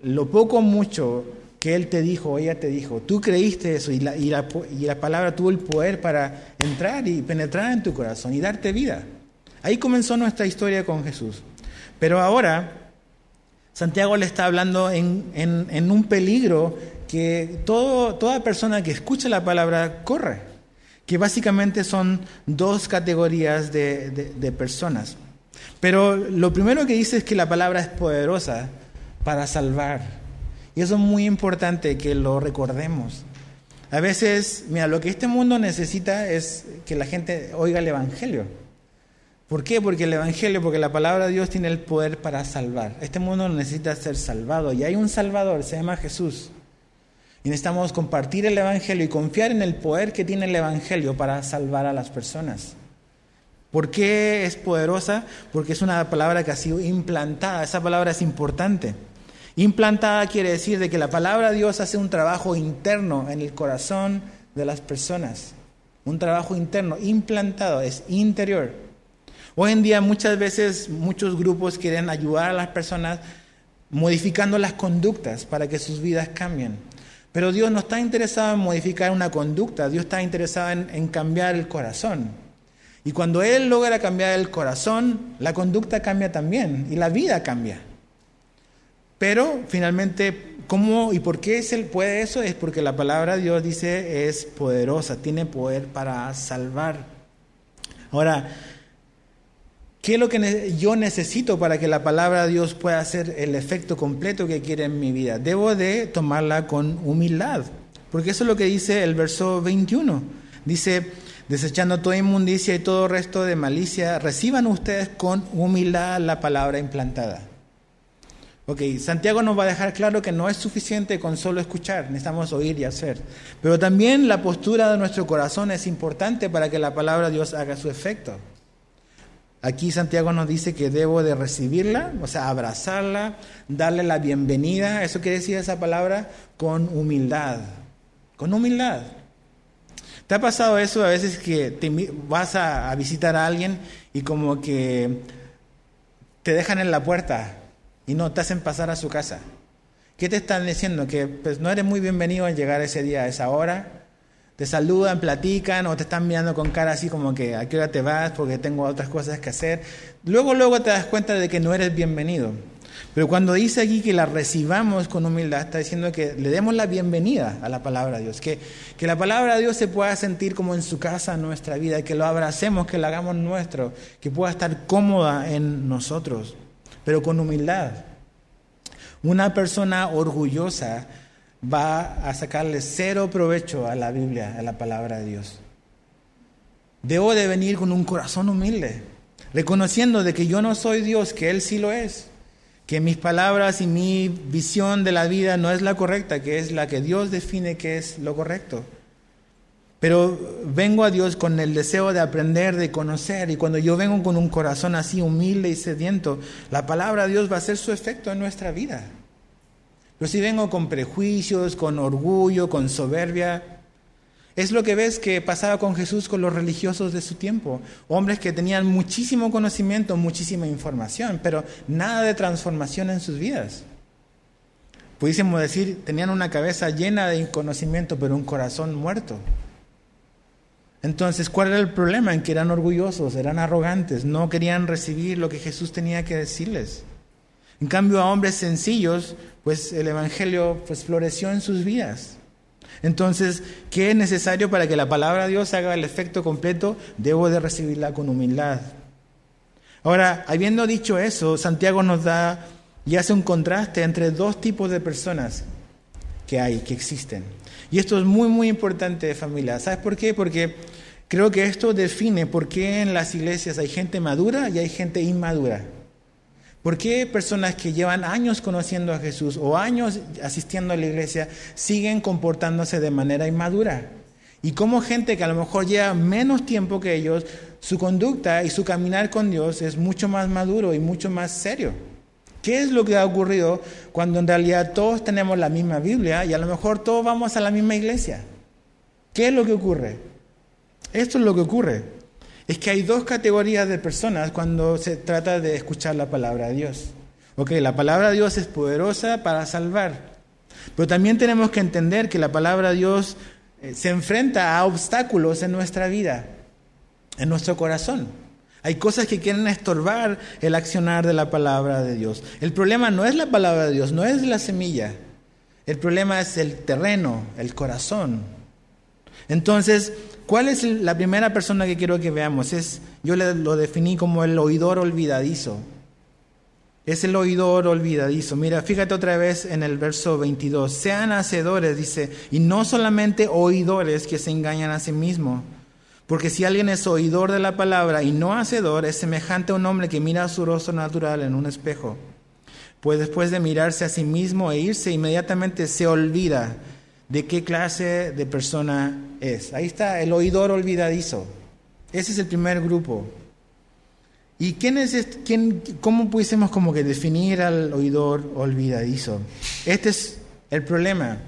lo 0.03 0.31
poco 0.31 0.57
o 0.57 0.63
mucho 0.63 1.25
que 1.59 1.75
Él 1.75 1.89
te 1.89 2.03
dijo 2.03 2.31
o 2.31 2.39
ella 2.39 2.61
te 2.61 2.69
dijo, 2.69 3.03
tú 3.05 3.21
creíste 3.21 3.75
eso 3.75 3.91
y 3.91 4.01
la, 4.01 4.17
y 4.17 4.31
la 4.31 5.01
palabra 5.01 5.35
tuvo 5.35 5.51
el 5.51 5.59
poder 5.59 6.01
para 6.01 6.55
entrar 6.59 7.07
y 7.09 7.23
penetrar 7.23 7.73
en 7.73 7.83
tu 7.83 7.93
corazón 7.93 8.35
y 8.35 8.41
darte 8.41 8.73
vida. 8.73 9.05
Ahí 9.63 9.79
comenzó 9.79 10.17
nuestra 10.17 10.47
historia 10.47 10.85
con 10.85 11.05
Jesús. 11.05 11.43
Pero 11.99 12.21
ahora 12.21 12.91
Santiago 13.73 14.17
le 14.17 14.27
está 14.27 14.45
hablando 14.45 14.91
en, 14.91 15.91
un 15.91 16.05
peligro 16.05 16.79
que 17.07 17.61
todo, 17.65 18.17
toda 18.17 18.43
persona 18.43 18.83
que 18.83 18.91
escucha 18.91 19.29
la 19.29 19.45
palabra 19.45 20.03
corre, 20.05 20.41
que 21.07 21.19
básicamente 21.19 21.85
son 21.85 22.21
dos 22.47 22.89
categorías 22.89 23.73
de, 23.73 24.11
de 24.11 24.53
personas. 24.53 25.17
Pero 25.81 26.17
lo 26.17 26.53
primero 26.53 26.87
que 26.87 26.95
dice 26.95 27.19
es 27.19 27.25
que 27.25 27.35
la 27.35 27.49
palabra 27.49 27.81
es 27.81 27.89
poderosa 27.89 28.69
para 29.25 29.47
salvar. 29.47 30.18
Y 30.79 30.83
eso 30.83 30.95
es 30.95 31.01
muy 31.01 31.27
importante 31.27 31.99
que 31.99 32.15
lo 32.15 32.39
recordemos. 32.39 33.25
A 33.91 33.99
veces, 33.99 34.67
mira, 34.69 34.87
lo 34.87 35.01
que 35.01 35.09
este 35.09 35.27
mundo 35.27 35.59
necesita 35.59 36.31
es 36.31 36.67
que 36.87 36.95
la 36.95 37.05
gente 37.05 37.51
oiga 37.57 37.81
el 37.81 37.89
Evangelio. 37.89 38.45
¿Por 39.49 39.65
qué? 39.65 39.81
Porque 39.83 40.05
el 40.05 40.13
Evangelio, 40.13 40.63
porque 40.63 40.79
la 40.79 40.93
palabra 40.93 41.27
de 41.27 41.33
Dios 41.33 41.51
tiene 41.51 41.67
el 41.67 41.81
poder 41.81 42.19
para 42.19 42.45
salvar. 42.45 42.95
Este 43.01 43.19
mundo 43.19 43.49
necesita 43.49 43.97
ser 43.97 44.15
salvado 44.15 44.73
y 44.73 44.85
hay 44.85 44.95
un 44.95 45.09
Salvador, 45.09 45.65
se 45.65 45.75
llama 45.75 45.97
Jesús. 45.97 46.51
Y 47.43 47.49
necesitamos 47.49 47.93
compartir 47.93 48.47
el 48.47 48.57
Evangelio 48.57 49.05
y 49.05 49.09
confiar 49.09 49.51
en 49.51 49.63
el 49.63 49.75
poder 49.75 50.13
que 50.13 50.25
tiene 50.25 50.47
el 50.47 50.55
Evangelio 50.55 51.17
para 51.17 51.43
salvar 51.43 51.87
a 51.87 51.93
las 51.93 52.09
personas. 52.09 52.75
¿Por 53.73 53.91
qué 53.91 54.47
es 54.47 54.55
poderosa? 54.55 55.25
Porque 55.53 55.73
es 55.73 55.83
una 55.83 56.09
palabra 56.09 56.45
que 56.45 56.53
ha 56.53 56.57
sido 56.57 56.79
implantada. 56.79 57.65
Esa 57.65 57.83
palabra 57.83 58.13
es 58.13 58.23
importante. 58.23 58.95
Implantada 59.59 60.25
quiere 60.29 60.53
decir 60.53 60.79
de 60.79 60.89
que 60.89 60.99
la 60.99 61.11
palabra 61.11 61.51
de 61.51 61.57
Dios 61.57 61.81
hace 61.81 61.97
un 61.97 62.11
trabajo 62.11 62.55
interno 62.55 63.29
en 63.29 63.41
el 63.41 63.55
corazón 63.55 64.23
de 64.55 64.65
las 64.65 64.81
personas. 64.81 65.53
Un 66.05 66.21
trabajo 66.21 66.55
interno, 66.55 66.97
implantado, 66.97 67.81
es 67.81 68.05
interior. 68.07 68.71
Hoy 69.57 69.73
en 69.73 69.83
día 69.83 70.01
muchas 70.01 70.39
veces 70.39 70.89
muchos 70.89 71.37
grupos 71.37 71.77
quieren 71.77 72.09
ayudar 72.09 72.51
a 72.51 72.53
las 72.53 72.69
personas 72.69 73.19
modificando 73.91 74.59
las 74.59 74.75
conductas 74.75 75.45
para 75.45 75.67
que 75.67 75.81
sus 75.81 76.01
vidas 76.01 76.29
cambien. 76.29 76.79
Pero 77.33 77.51
Dios 77.51 77.73
no 77.73 77.81
está 77.81 77.99
interesado 77.99 78.55
en 78.55 78.61
modificar 78.61 79.11
una 79.11 79.33
conducta, 79.33 79.89
Dios 79.89 80.05
está 80.05 80.23
interesado 80.23 80.71
en, 80.71 80.89
en 80.93 81.09
cambiar 81.09 81.57
el 81.57 81.67
corazón. 81.67 82.31
Y 83.03 83.11
cuando 83.11 83.43
Él 83.43 83.69
logra 83.69 83.99
cambiar 83.99 84.39
el 84.39 84.51
corazón, 84.51 85.35
la 85.41 85.53
conducta 85.53 86.01
cambia 86.01 86.31
también 86.31 86.87
y 86.93 86.95
la 86.95 87.09
vida 87.09 87.43
cambia. 87.43 87.88
Pero 89.19 89.65
finalmente, 89.69 90.57
¿cómo 90.67 91.13
y 91.13 91.19
por 91.19 91.41
qué 91.41 91.63
se 91.63 91.79
puede 91.81 92.23
eso? 92.23 92.43
Es 92.43 92.55
porque 92.55 92.83
la 92.83 92.97
palabra 92.97 93.37
de 93.37 93.43
Dios 93.43 93.63
dice 93.63 94.29
es 94.29 94.45
poderosa, 94.45 95.17
tiene 95.17 95.45
poder 95.45 95.87
para 95.87 96.33
salvar. 96.35 97.07
Ahora, 98.11 98.49
¿Qué 100.01 100.15
es 100.15 100.21
lo 100.21 100.29
que 100.29 100.75
yo 100.79 100.97
necesito 100.97 101.59
para 101.59 101.79
que 101.79 101.89
la 101.89 102.03
palabra 102.03 102.47
de 102.47 102.53
Dios 102.53 102.73
pueda 102.73 103.01
hacer 103.01 103.35
el 103.37 103.55
efecto 103.55 103.97
completo 103.97 104.47
que 104.47 104.63
quiere 104.63 104.85
en 104.85 105.01
mi 105.01 105.13
vida? 105.13 105.39
Debo 105.39 105.75
de 105.75 106.07
tomarla 106.07 106.67
con 106.67 106.99
humildad, 107.05 107.65
porque 108.11 108.31
eso 108.31 108.45
es 108.45 108.49
lo 108.49 108.57
que 108.57 108.65
dice 108.65 109.03
el 109.03 109.15
verso 109.15 109.61
21. 109.61 110.23
Dice, 110.65 111.11
desechando 111.49 112.01
toda 112.01 112.17
inmundicia 112.17 112.75
y 112.75 112.79
todo 112.79 113.09
resto 113.09 113.45
de 113.45 113.57
malicia, 113.57 114.19
reciban 114.19 114.67
ustedes 114.67 115.11
con 115.11 115.45
humildad 115.53 116.21
la 116.21 116.41
palabra 116.41 116.79
implantada. 116.79 117.48
Ok, 118.71 118.83
Santiago 119.01 119.41
nos 119.43 119.59
va 119.59 119.63
a 119.63 119.69
dejar 119.69 119.95
claro 119.95 120.21
que 120.21 120.31
no 120.31 120.47
es 120.47 120.59
suficiente 120.59 121.19
con 121.19 121.39
solo 121.39 121.59
escuchar, 121.59 122.11
necesitamos 122.11 122.53
oír 122.53 122.79
y 122.79 122.85
hacer. 122.85 123.19
Pero 123.63 123.79
también 123.79 124.29
la 124.29 124.43
postura 124.43 124.93
de 124.93 124.99
nuestro 124.99 125.27
corazón 125.27 125.71
es 125.71 125.87
importante 125.87 126.51
para 126.51 126.69
que 126.69 126.79
la 126.79 126.93
palabra 126.95 127.29
de 127.29 127.33
Dios 127.33 127.55
haga 127.55 127.79
su 127.79 127.89
efecto. 127.89 128.37
Aquí 129.63 129.91
Santiago 129.91 130.35
nos 130.35 130.47
dice 130.47 130.75
que 130.75 130.91
debo 130.91 131.23
de 131.23 131.35
recibirla, 131.35 132.13
o 132.21 132.27
sea, 132.27 132.51
abrazarla, 132.51 133.39
darle 133.69 134.03
la 134.03 134.19
bienvenida, 134.19 135.03
eso 135.03 135.23
quiere 135.23 135.39
decir 135.39 135.57
esa 135.57 135.81
palabra, 135.81 136.29
con 136.59 136.91
humildad, 136.95 137.61
con 138.37 138.53
humildad. 138.53 139.01
¿Te 140.27 140.35
ha 140.35 140.43
pasado 140.43 140.77
eso 140.77 141.03
a 141.03 141.09
veces 141.09 141.39
que 141.39 141.71
te 141.71 141.91
vas 142.29 142.55
a, 142.55 142.95
visitar 142.97 143.35
a 143.35 143.47
alguien 143.47 143.79
y 144.13 144.21
como 144.21 144.61
que 144.61 145.23
te 146.43 146.53
dejan 146.53 146.81
en 146.81 146.91
la 146.91 147.03
puerta 147.03 147.55
y 148.09 148.15
no 148.15 148.33
te 148.33 148.41
hacen 148.41 148.61
pasar 148.61 148.91
a 148.91 148.97
su 148.97 149.09
casa? 149.09 149.39
¿Qué 150.17 150.29
te 150.29 150.37
están 150.37 150.67
diciendo? 150.67 151.07
Que 151.07 151.29
pues 151.29 151.61
no 151.61 151.71
eres 151.71 151.85
muy 151.85 152.01
bienvenido 152.01 152.47
al 152.47 152.57
llegar 152.57 152.81
ese 152.81 153.05
día, 153.05 153.23
a 153.23 153.29
esa 153.29 153.51
hora, 153.51 154.07
te 154.57 154.67
saludan, 154.67 155.21
platican 155.21 155.87
o 155.87 155.97
te 155.97 156.03
están 156.03 156.27
mirando 156.27 156.53
con 156.53 156.71
cara 156.71 156.91
así 156.91 157.09
como 157.09 157.33
que 157.33 157.55
a 157.55 157.69
qué 157.69 157.77
hora 157.77 157.93
te 157.93 158.03
vas 158.03 158.33
porque 158.33 158.59
tengo 158.59 158.83
otras 158.83 159.09
cosas 159.09 159.39
que 159.39 159.51
hacer. 159.51 159.83
Luego, 160.25 160.55
luego 160.55 160.83
te 160.83 160.91
das 160.91 161.05
cuenta 161.05 161.35
de 161.35 161.49
que 161.49 161.61
no 161.61 161.73
eres 161.73 161.95
bienvenido. 161.95 162.51
Pero 163.15 163.29
cuando 163.29 163.53
dice 163.53 163.83
aquí 163.83 164.01
que 164.01 164.13
la 164.13 164.27
recibamos 164.27 165.07
con 165.07 165.25
humildad, 165.25 165.61
está 165.61 165.79
diciendo 165.79 166.11
que 166.11 166.35
le 166.35 166.49
demos 166.49 166.75
la 166.75 166.87
bienvenida 166.87 167.59
a 167.63 167.69
la 167.69 167.85
palabra 167.85 168.19
de 168.19 168.25
Dios, 168.25 168.41
que, 168.41 168.59
que 168.97 169.07
la 169.07 169.17
palabra 169.17 169.55
de 169.55 169.61
Dios 169.61 169.77
se 169.77 169.87
pueda 169.87 170.17
sentir 170.17 170.57
como 170.57 170.75
en 170.75 170.83
su 170.83 170.99
casa 170.99 171.35
en 171.35 171.43
nuestra 171.43 171.79
vida, 171.79 172.03
que 172.03 172.17
lo 172.17 172.25
abracemos, 172.25 172.89
que 172.89 172.99
lo 172.99 173.07
hagamos 173.07 173.37
nuestro, 173.37 173.93
que 174.21 174.33
pueda 174.33 174.51
estar 174.51 174.87
cómoda 174.87 175.49
en 175.53 175.89
nosotros, 175.89 176.57
pero 177.09 177.23
con 177.23 177.41
humildad. 177.41 177.93
Una 179.23 179.55
persona 179.55 180.09
orgullosa 180.09 181.07
va 181.65 182.29
a 182.29 182.35
sacarle 182.35 182.83
cero 182.83 183.31
provecho 183.31 183.87
a 183.87 183.95
la 183.95 184.13
Biblia, 184.13 184.57
a 184.59 184.63
la 184.63 184.77
palabra 184.77 185.19
de 185.19 185.25
Dios. 185.25 185.59
Debo 187.03 187.35
de 187.35 187.47
venir 187.47 187.77
con 187.77 187.93
un 187.93 188.05
corazón 188.05 188.51
humilde, 188.51 189.05
reconociendo 189.55 190.23
de 190.23 190.35
que 190.35 190.49
yo 190.49 190.61
no 190.61 190.75
soy 190.75 191.01
Dios, 191.01 191.33
que 191.33 191.49
Él 191.49 191.63
sí 191.63 191.79
lo 191.79 191.93
es, 191.93 192.27
que 192.85 193.01
mis 193.01 193.17
palabras 193.17 193.81
y 193.81 193.87
mi 193.87 194.29
visión 194.29 195.03
de 195.03 195.13
la 195.13 195.29
vida 195.29 195.57
no 195.57 195.71
es 195.71 195.81
la 195.81 195.95
correcta, 195.95 196.43
que 196.43 196.59
es 196.59 196.73
la 196.73 196.89
que 196.89 197.01
Dios 197.01 197.31
define 197.31 197.79
que 197.79 197.97
es 197.97 198.19
lo 198.19 198.37
correcto. 198.37 198.85
Pero 200.01 200.39
vengo 200.65 201.03
a 201.03 201.11
Dios 201.11 201.35
con 201.35 201.59
el 201.59 201.75
deseo 201.75 202.13
de 202.13 202.21
aprender, 202.21 202.77
de 202.77 202.93
conocer, 202.93 203.51
y 203.51 203.57
cuando 203.57 203.79
yo 203.79 203.97
vengo 203.97 204.23
con 204.23 204.37
un 204.37 204.49
corazón 204.49 204.95
así 204.95 205.21
humilde 205.21 205.69
y 205.69 205.77
sediento, 205.77 206.39
la 206.71 206.87
palabra 206.87 207.27
de 207.27 207.33
Dios 207.33 207.51
va 207.51 207.57
a 207.57 207.59
hacer 207.59 207.77
su 207.77 207.91
efecto 207.91 208.31
en 208.31 208.39
nuestra 208.39 208.71
vida. 208.71 209.11
Pero 210.19 210.29
si 210.31 210.41
vengo 210.41 210.71
con 210.71 210.89
prejuicios, 210.89 211.75
con 211.75 211.99
orgullo, 211.99 212.69
con 212.69 212.89
soberbia, 212.89 213.79
es 214.55 214.73
lo 214.73 214.83
que 214.83 214.97
ves 214.97 215.21
que 215.21 215.41
pasaba 215.41 215.79
con 215.79 215.95
Jesús 215.95 216.29
con 216.29 216.41
los 216.41 216.53
religiosos 216.53 217.13
de 217.13 217.21
su 217.21 217.37
tiempo. 217.37 217.81
Hombres 218.09 218.41
que 218.41 218.53
tenían 218.53 218.87
muchísimo 218.87 219.53
conocimiento, 219.53 220.17
muchísima 220.17 220.67
información, 220.67 221.39
pero 221.43 221.65
nada 221.87 222.23
de 222.23 222.35
transformación 222.35 223.11
en 223.11 223.21
sus 223.21 223.39
vidas. 223.39 223.85
Pudiésemos 225.19 225.61
decir, 225.61 226.03
tenían 226.05 226.31
una 226.31 226.51
cabeza 226.51 226.91
llena 226.91 227.29
de 227.29 227.49
conocimiento, 227.51 228.19
pero 228.19 228.35
un 228.35 228.45
corazón 228.45 228.95
muerto. 228.97 229.39
Entonces, 231.03 231.49
¿cuál 231.49 231.69
era 231.69 231.79
el 231.79 231.93
problema? 231.93 232.35
En 232.35 232.43
que 232.43 232.53
eran 232.53 232.71
orgullosos, 232.71 233.37
eran 233.37 233.59
arrogantes, 233.59 234.25
no 234.25 234.49
querían 234.49 234.87
recibir 234.87 235.39
lo 235.39 235.49
que 235.49 235.59
Jesús 235.59 235.93
tenía 235.93 236.25
que 236.25 236.37
decirles. 236.37 237.05
En 237.81 237.87
cambio, 237.87 238.21
a 238.21 238.33
hombres 238.33 238.57
sencillos, 238.57 239.37
pues 239.63 239.93
el 239.93 240.09
Evangelio 240.09 240.83
pues, 240.87 241.05
floreció 241.05 241.53
en 241.53 241.61
sus 241.61 241.85
vidas. 241.85 242.37
Entonces, 243.03 243.63
¿qué 243.91 244.11
es 244.11 244.17
necesario 244.17 244.71
para 244.71 244.89
que 244.89 244.97
la 244.97 245.09
palabra 245.09 245.45
de 245.45 245.51
Dios 245.51 245.73
haga 245.75 245.95
el 245.95 246.03
efecto 246.03 246.43
completo? 246.43 246.97
Debo 247.17 247.49
de 247.49 247.61
recibirla 247.61 248.13
con 248.13 248.29
humildad. 248.29 248.81
Ahora, 250.03 250.45
habiendo 250.49 250.87
dicho 250.87 251.19
eso, 251.19 251.57
Santiago 251.57 252.03
nos 252.03 252.25
da 252.25 252.67
y 253.07 253.17
hace 253.17 253.33
un 253.33 253.43
contraste 253.43 254.03
entre 254.03 254.31
dos 254.31 254.61
tipos 254.61 254.91
de 254.91 255.01
personas 255.01 255.65
que 256.47 256.61
hay, 256.61 256.79
que 256.81 256.95
existen. 256.95 257.45
Y 257.91 257.99
esto 257.99 258.19
es 258.19 258.25
muy, 258.25 258.49
muy 258.49 258.69
importante, 258.69 259.35
familia. 259.35 259.79
¿Sabes 259.79 260.01
por 260.01 260.17
qué? 260.17 260.35
Porque 260.35 260.77
creo 261.27 261.51
que 261.51 261.65
esto 261.65 261.95
define 261.95 262.47
por 262.47 262.69
qué 262.69 263.01
en 263.01 263.15
las 263.15 263.35
iglesias 263.35 263.79
hay 263.79 263.89
gente 263.89 264.21
madura 264.21 264.69
y 264.69 264.79
hay 264.79 264.89
gente 264.89 265.23
inmadura. 265.23 265.85
¿Por 266.83 266.97
qué 266.97 267.27
personas 267.27 267.75
que 267.75 267.93
llevan 267.93 268.25
años 268.25 268.61
conociendo 268.61 269.13
a 269.13 269.19
Jesús 269.19 269.57
o 269.57 269.77
años 269.77 270.21
asistiendo 270.43 270.95
a 270.95 270.97
la 270.97 271.07
iglesia 271.07 271.49
siguen 271.75 272.21
comportándose 272.21 273.01
de 273.01 273.11
manera 273.11 273.47
inmadura? 273.47 274.11
Y 274.63 274.73
cómo 274.73 275.01
gente 275.01 275.37
que 275.37 275.45
a 275.45 275.49
lo 275.49 275.55
mejor 275.55 275.87
lleva 275.87 276.15
menos 276.15 276.67
tiempo 276.67 277.01
que 277.01 277.15
ellos, 277.15 277.47
su 277.81 277.99
conducta 277.99 278.65
y 278.65 278.71
su 278.71 278.85
caminar 278.85 279.31
con 279.31 279.51
Dios 279.51 279.83
es 279.83 279.97
mucho 279.97 280.29
más 280.29 280.49
maduro 280.49 280.95
y 280.95 280.99
mucho 280.99 281.31
más 281.31 281.53
serio. 281.53 281.93
¿Qué 282.63 282.83
es 282.83 282.91
lo 282.91 283.05
que 283.05 283.17
ha 283.17 283.25
ocurrido 283.25 283.81
cuando 284.13 284.39
en 284.39 284.47
realidad 284.47 284.93
todos 284.93 285.25
tenemos 285.25 285.59
la 285.59 285.69
misma 285.69 286.01
Biblia 286.01 286.45
y 286.45 286.55
a 286.55 286.59
lo 286.59 286.67
mejor 286.67 286.99
todos 286.99 287.25
vamos 287.25 287.57
a 287.57 287.61
la 287.61 287.71
misma 287.71 287.95
iglesia? 287.95 288.43
¿Qué 289.33 289.49
es 289.49 289.55
lo 289.55 289.65
que 289.65 289.73
ocurre? 289.73 290.19
Esto 291.13 291.39
es 291.39 291.45
lo 291.45 291.55
que 291.55 291.61
ocurre. 291.61 292.05
Es 292.67 292.79
que 292.79 292.91
hay 292.91 293.03
dos 293.03 293.25
categorías 293.25 293.89
de 293.89 293.99
personas 293.99 294.51
cuando 294.51 294.99
se 294.99 295.17
trata 295.17 295.61
de 295.61 295.77
escuchar 295.77 296.17
la 296.17 296.27
palabra 296.27 296.69
de 296.69 296.75
Dios. 296.75 297.11
Ok, 297.57 297.71
la 297.81 297.97
palabra 297.97 298.29
de 298.29 298.35
Dios 298.35 298.59
es 298.59 298.67
poderosa 298.67 299.43
para 299.43 299.65
salvar. 299.65 300.37
Pero 300.95 301.07
también 301.07 301.39
tenemos 301.39 301.71
que 301.71 301.81
entender 301.81 302.29
que 302.29 302.39
la 302.39 302.53
palabra 302.53 302.91
de 302.91 302.97
Dios 302.97 303.37
eh, 303.83 303.95
se 303.95 304.11
enfrenta 304.11 304.77
a 304.77 304.85
obstáculos 304.85 305.63
en 305.63 305.73
nuestra 305.73 306.09
vida, 306.09 306.47
en 307.39 307.49
nuestro 307.49 307.77
corazón. 307.77 308.29
Hay 308.83 308.97
cosas 308.97 309.27
que 309.27 309.41
quieren 309.41 309.67
estorbar 309.67 310.39
el 310.61 310.75
accionar 310.75 311.27
de 311.27 311.33
la 311.33 311.51
palabra 311.51 312.03
de 312.03 312.15
Dios. 312.15 312.43
El 312.61 312.73
problema 312.73 313.11
no 313.11 313.25
es 313.25 313.35
la 313.35 313.47
palabra 313.47 313.87
de 313.87 313.93
Dios, 313.93 314.13
no 314.13 314.25
es 314.25 314.43
la 314.43 314.59
semilla. 314.59 315.15
El 315.87 315.99
problema 315.99 316.41
es 316.41 316.59
el 316.59 316.77
terreno, 316.77 317.43
el 317.57 317.75
corazón. 317.75 318.43
Entonces, 319.49 320.13
¿cuál 320.47 320.69
es 320.69 320.85
la 320.85 321.17
primera 321.17 321.53
persona 321.53 321.87
que 321.87 321.97
quiero 321.97 322.21
que 322.21 322.31
veamos? 322.31 322.73
Es, 322.73 323.01
yo 323.23 323.37
lo 323.37 323.77
definí 323.77 324.17
como 324.17 324.45
el 324.45 324.59
oidor 324.59 324.99
olvidadizo. 324.99 325.79
Es 327.07 327.25
el 327.25 327.35
oidor 327.35 327.87
olvidadizo. 327.87 328.55
Mira, 328.55 328.83
fíjate 328.83 329.15
otra 329.15 329.39
vez 329.39 329.65
en 329.65 329.83
el 329.83 329.97
verso 329.97 330.37
22. 330.37 330.93
Sean 330.93 331.33
hacedores, 331.33 331.97
dice, 331.97 332.31
y 332.51 332.59
no 332.59 332.85
solamente 332.85 333.49
oidores 333.49 334.27
que 334.27 334.39
se 334.39 334.51
engañan 334.51 334.91
a 334.91 335.01
sí 335.01 335.13
mismos. 335.13 335.63
Porque 336.29 336.51
si 336.51 336.65
alguien 336.65 336.91
es 336.91 337.07
oidor 337.07 337.51
de 337.51 337.59
la 337.59 337.79
palabra 337.79 338.23
y 338.23 338.33
no 338.33 338.53
hacedor, 338.53 339.07
es 339.07 339.17
semejante 339.17 339.73
a 339.73 339.77
un 339.77 339.87
hombre 339.87 340.11
que 340.11 340.21
mira 340.21 340.47
su 340.49 340.67
rostro 340.67 340.93
natural 340.93 341.41
en 341.41 341.55
un 341.55 341.65
espejo. 341.65 342.19
Pues 343.01 343.19
después 343.19 343.51
de 343.51 343.61
mirarse 343.61 344.05
a 344.05 344.11
sí 344.11 344.25
mismo 344.25 344.71
e 344.71 344.79
irse, 344.79 345.11
inmediatamente 345.11 345.87
se 345.87 346.07
olvida 346.07 346.77
de 347.31 347.47
qué 347.47 347.65
clase 347.65 348.33
de 348.33 348.45
persona 348.45 349.19
es. 349.41 349.73
Ahí 349.73 349.87
está 349.87 350.21
el 350.21 350.35
oidor 350.35 350.71
olvidadizo. 350.71 351.47
Ese 352.13 352.33
es 352.33 352.39
el 352.39 352.47
primer 352.47 352.83
grupo. 352.83 353.27
¿Y 354.59 354.75
quién 354.75 354.99
es 354.99 355.29
quién, 355.47 355.83
cómo 356.03 356.29
pudiésemos 356.29 356.71
como 356.71 356.93
que 356.93 357.05
definir 357.05 357.63
al 357.63 357.95
oidor 357.95 358.53
olvidadizo? 358.55 359.41
Este 359.87 360.11
es 360.11 360.41
el 360.69 360.85
problema. 360.85 361.39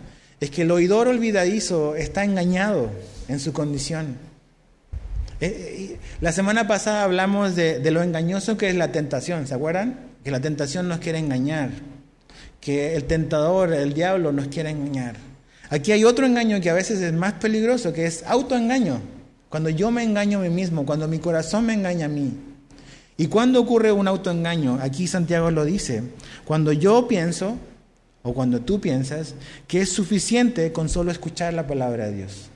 Es 0.41 0.51
que 0.51 0.63
el 0.63 0.71
oidor 0.71 1.07
olvidadizo 1.07 1.97
está 1.97 2.25
engañado 2.25 2.89
en 3.29 3.41
su 3.41 3.53
condición. 3.53 4.30
Eh, 5.41 5.99
la 6.21 6.33
semana 6.33 6.69
pasada 6.69 7.05
hablamos 7.05 7.57
de, 7.57 7.91
lo 7.91 8.03
engañoso 8.03 8.59
que 8.59 8.69
es 8.69 8.77
la 8.77 8.93
tentación, 8.93 9.47
¿se 9.47 9.55
acuerdan? 9.55 10.11
Que 10.23 10.31
la 10.31 10.41
tentación 10.41 10.89
nos 10.89 10.99
quiere 10.99 11.19
engañar, 11.19 11.71
que 12.61 12.95
el 12.95 13.05
tentador, 13.05 13.73
el 13.73 13.95
diablo 13.95 14.33
nos 14.33 14.49
quiere 14.49 14.71
engañar. 14.71 15.17
Aquí 15.71 15.93
hay 15.93 16.05
otro 16.05 16.27
engaño 16.27 16.61
que 16.61 16.69
a 16.69 16.75
veces 16.75 17.01
es 17.01 17.13
más 17.13 17.35
peligroso, 17.35 17.93
que 17.93 18.05
es 18.05 18.23
autoengaño. 18.25 19.01
Cuando 19.49 19.71
yo 19.71 19.91
me 19.91 20.03
engaño 20.03 20.41
a 20.41 20.43
mí 20.43 20.51
mismo, 20.51 20.85
cuando 20.85 21.09
mi 21.09 21.19
corazón 21.19 21.67
me 21.67 21.75
engaña 21.75 22.07
a 22.07 22.09
mí. 22.09 22.33
¿Y 23.17 23.27
cuándo 23.29 23.61
ocurre 23.61 23.93
un 23.93 24.09
autoengaño? 24.09 24.79
Aquí 24.83 25.07
Santiago 25.07 25.51
lo 25.51 25.65
dice. 25.65 26.03
Cuando 26.45 26.73
yo 26.73 27.09
pienso, 27.09 27.57
o 28.23 28.35
cuando 28.35 28.61
tú 28.61 28.81
piensas, 28.81 29.35
que 29.67 29.81
es 29.81 29.91
suficiente 29.91 30.73
con 30.73 30.89
solo 30.89 31.11
escuchar 31.11 31.55
la 31.55 31.67
palabra 31.67 32.07
de 32.07 32.17
Dios. 32.17 32.51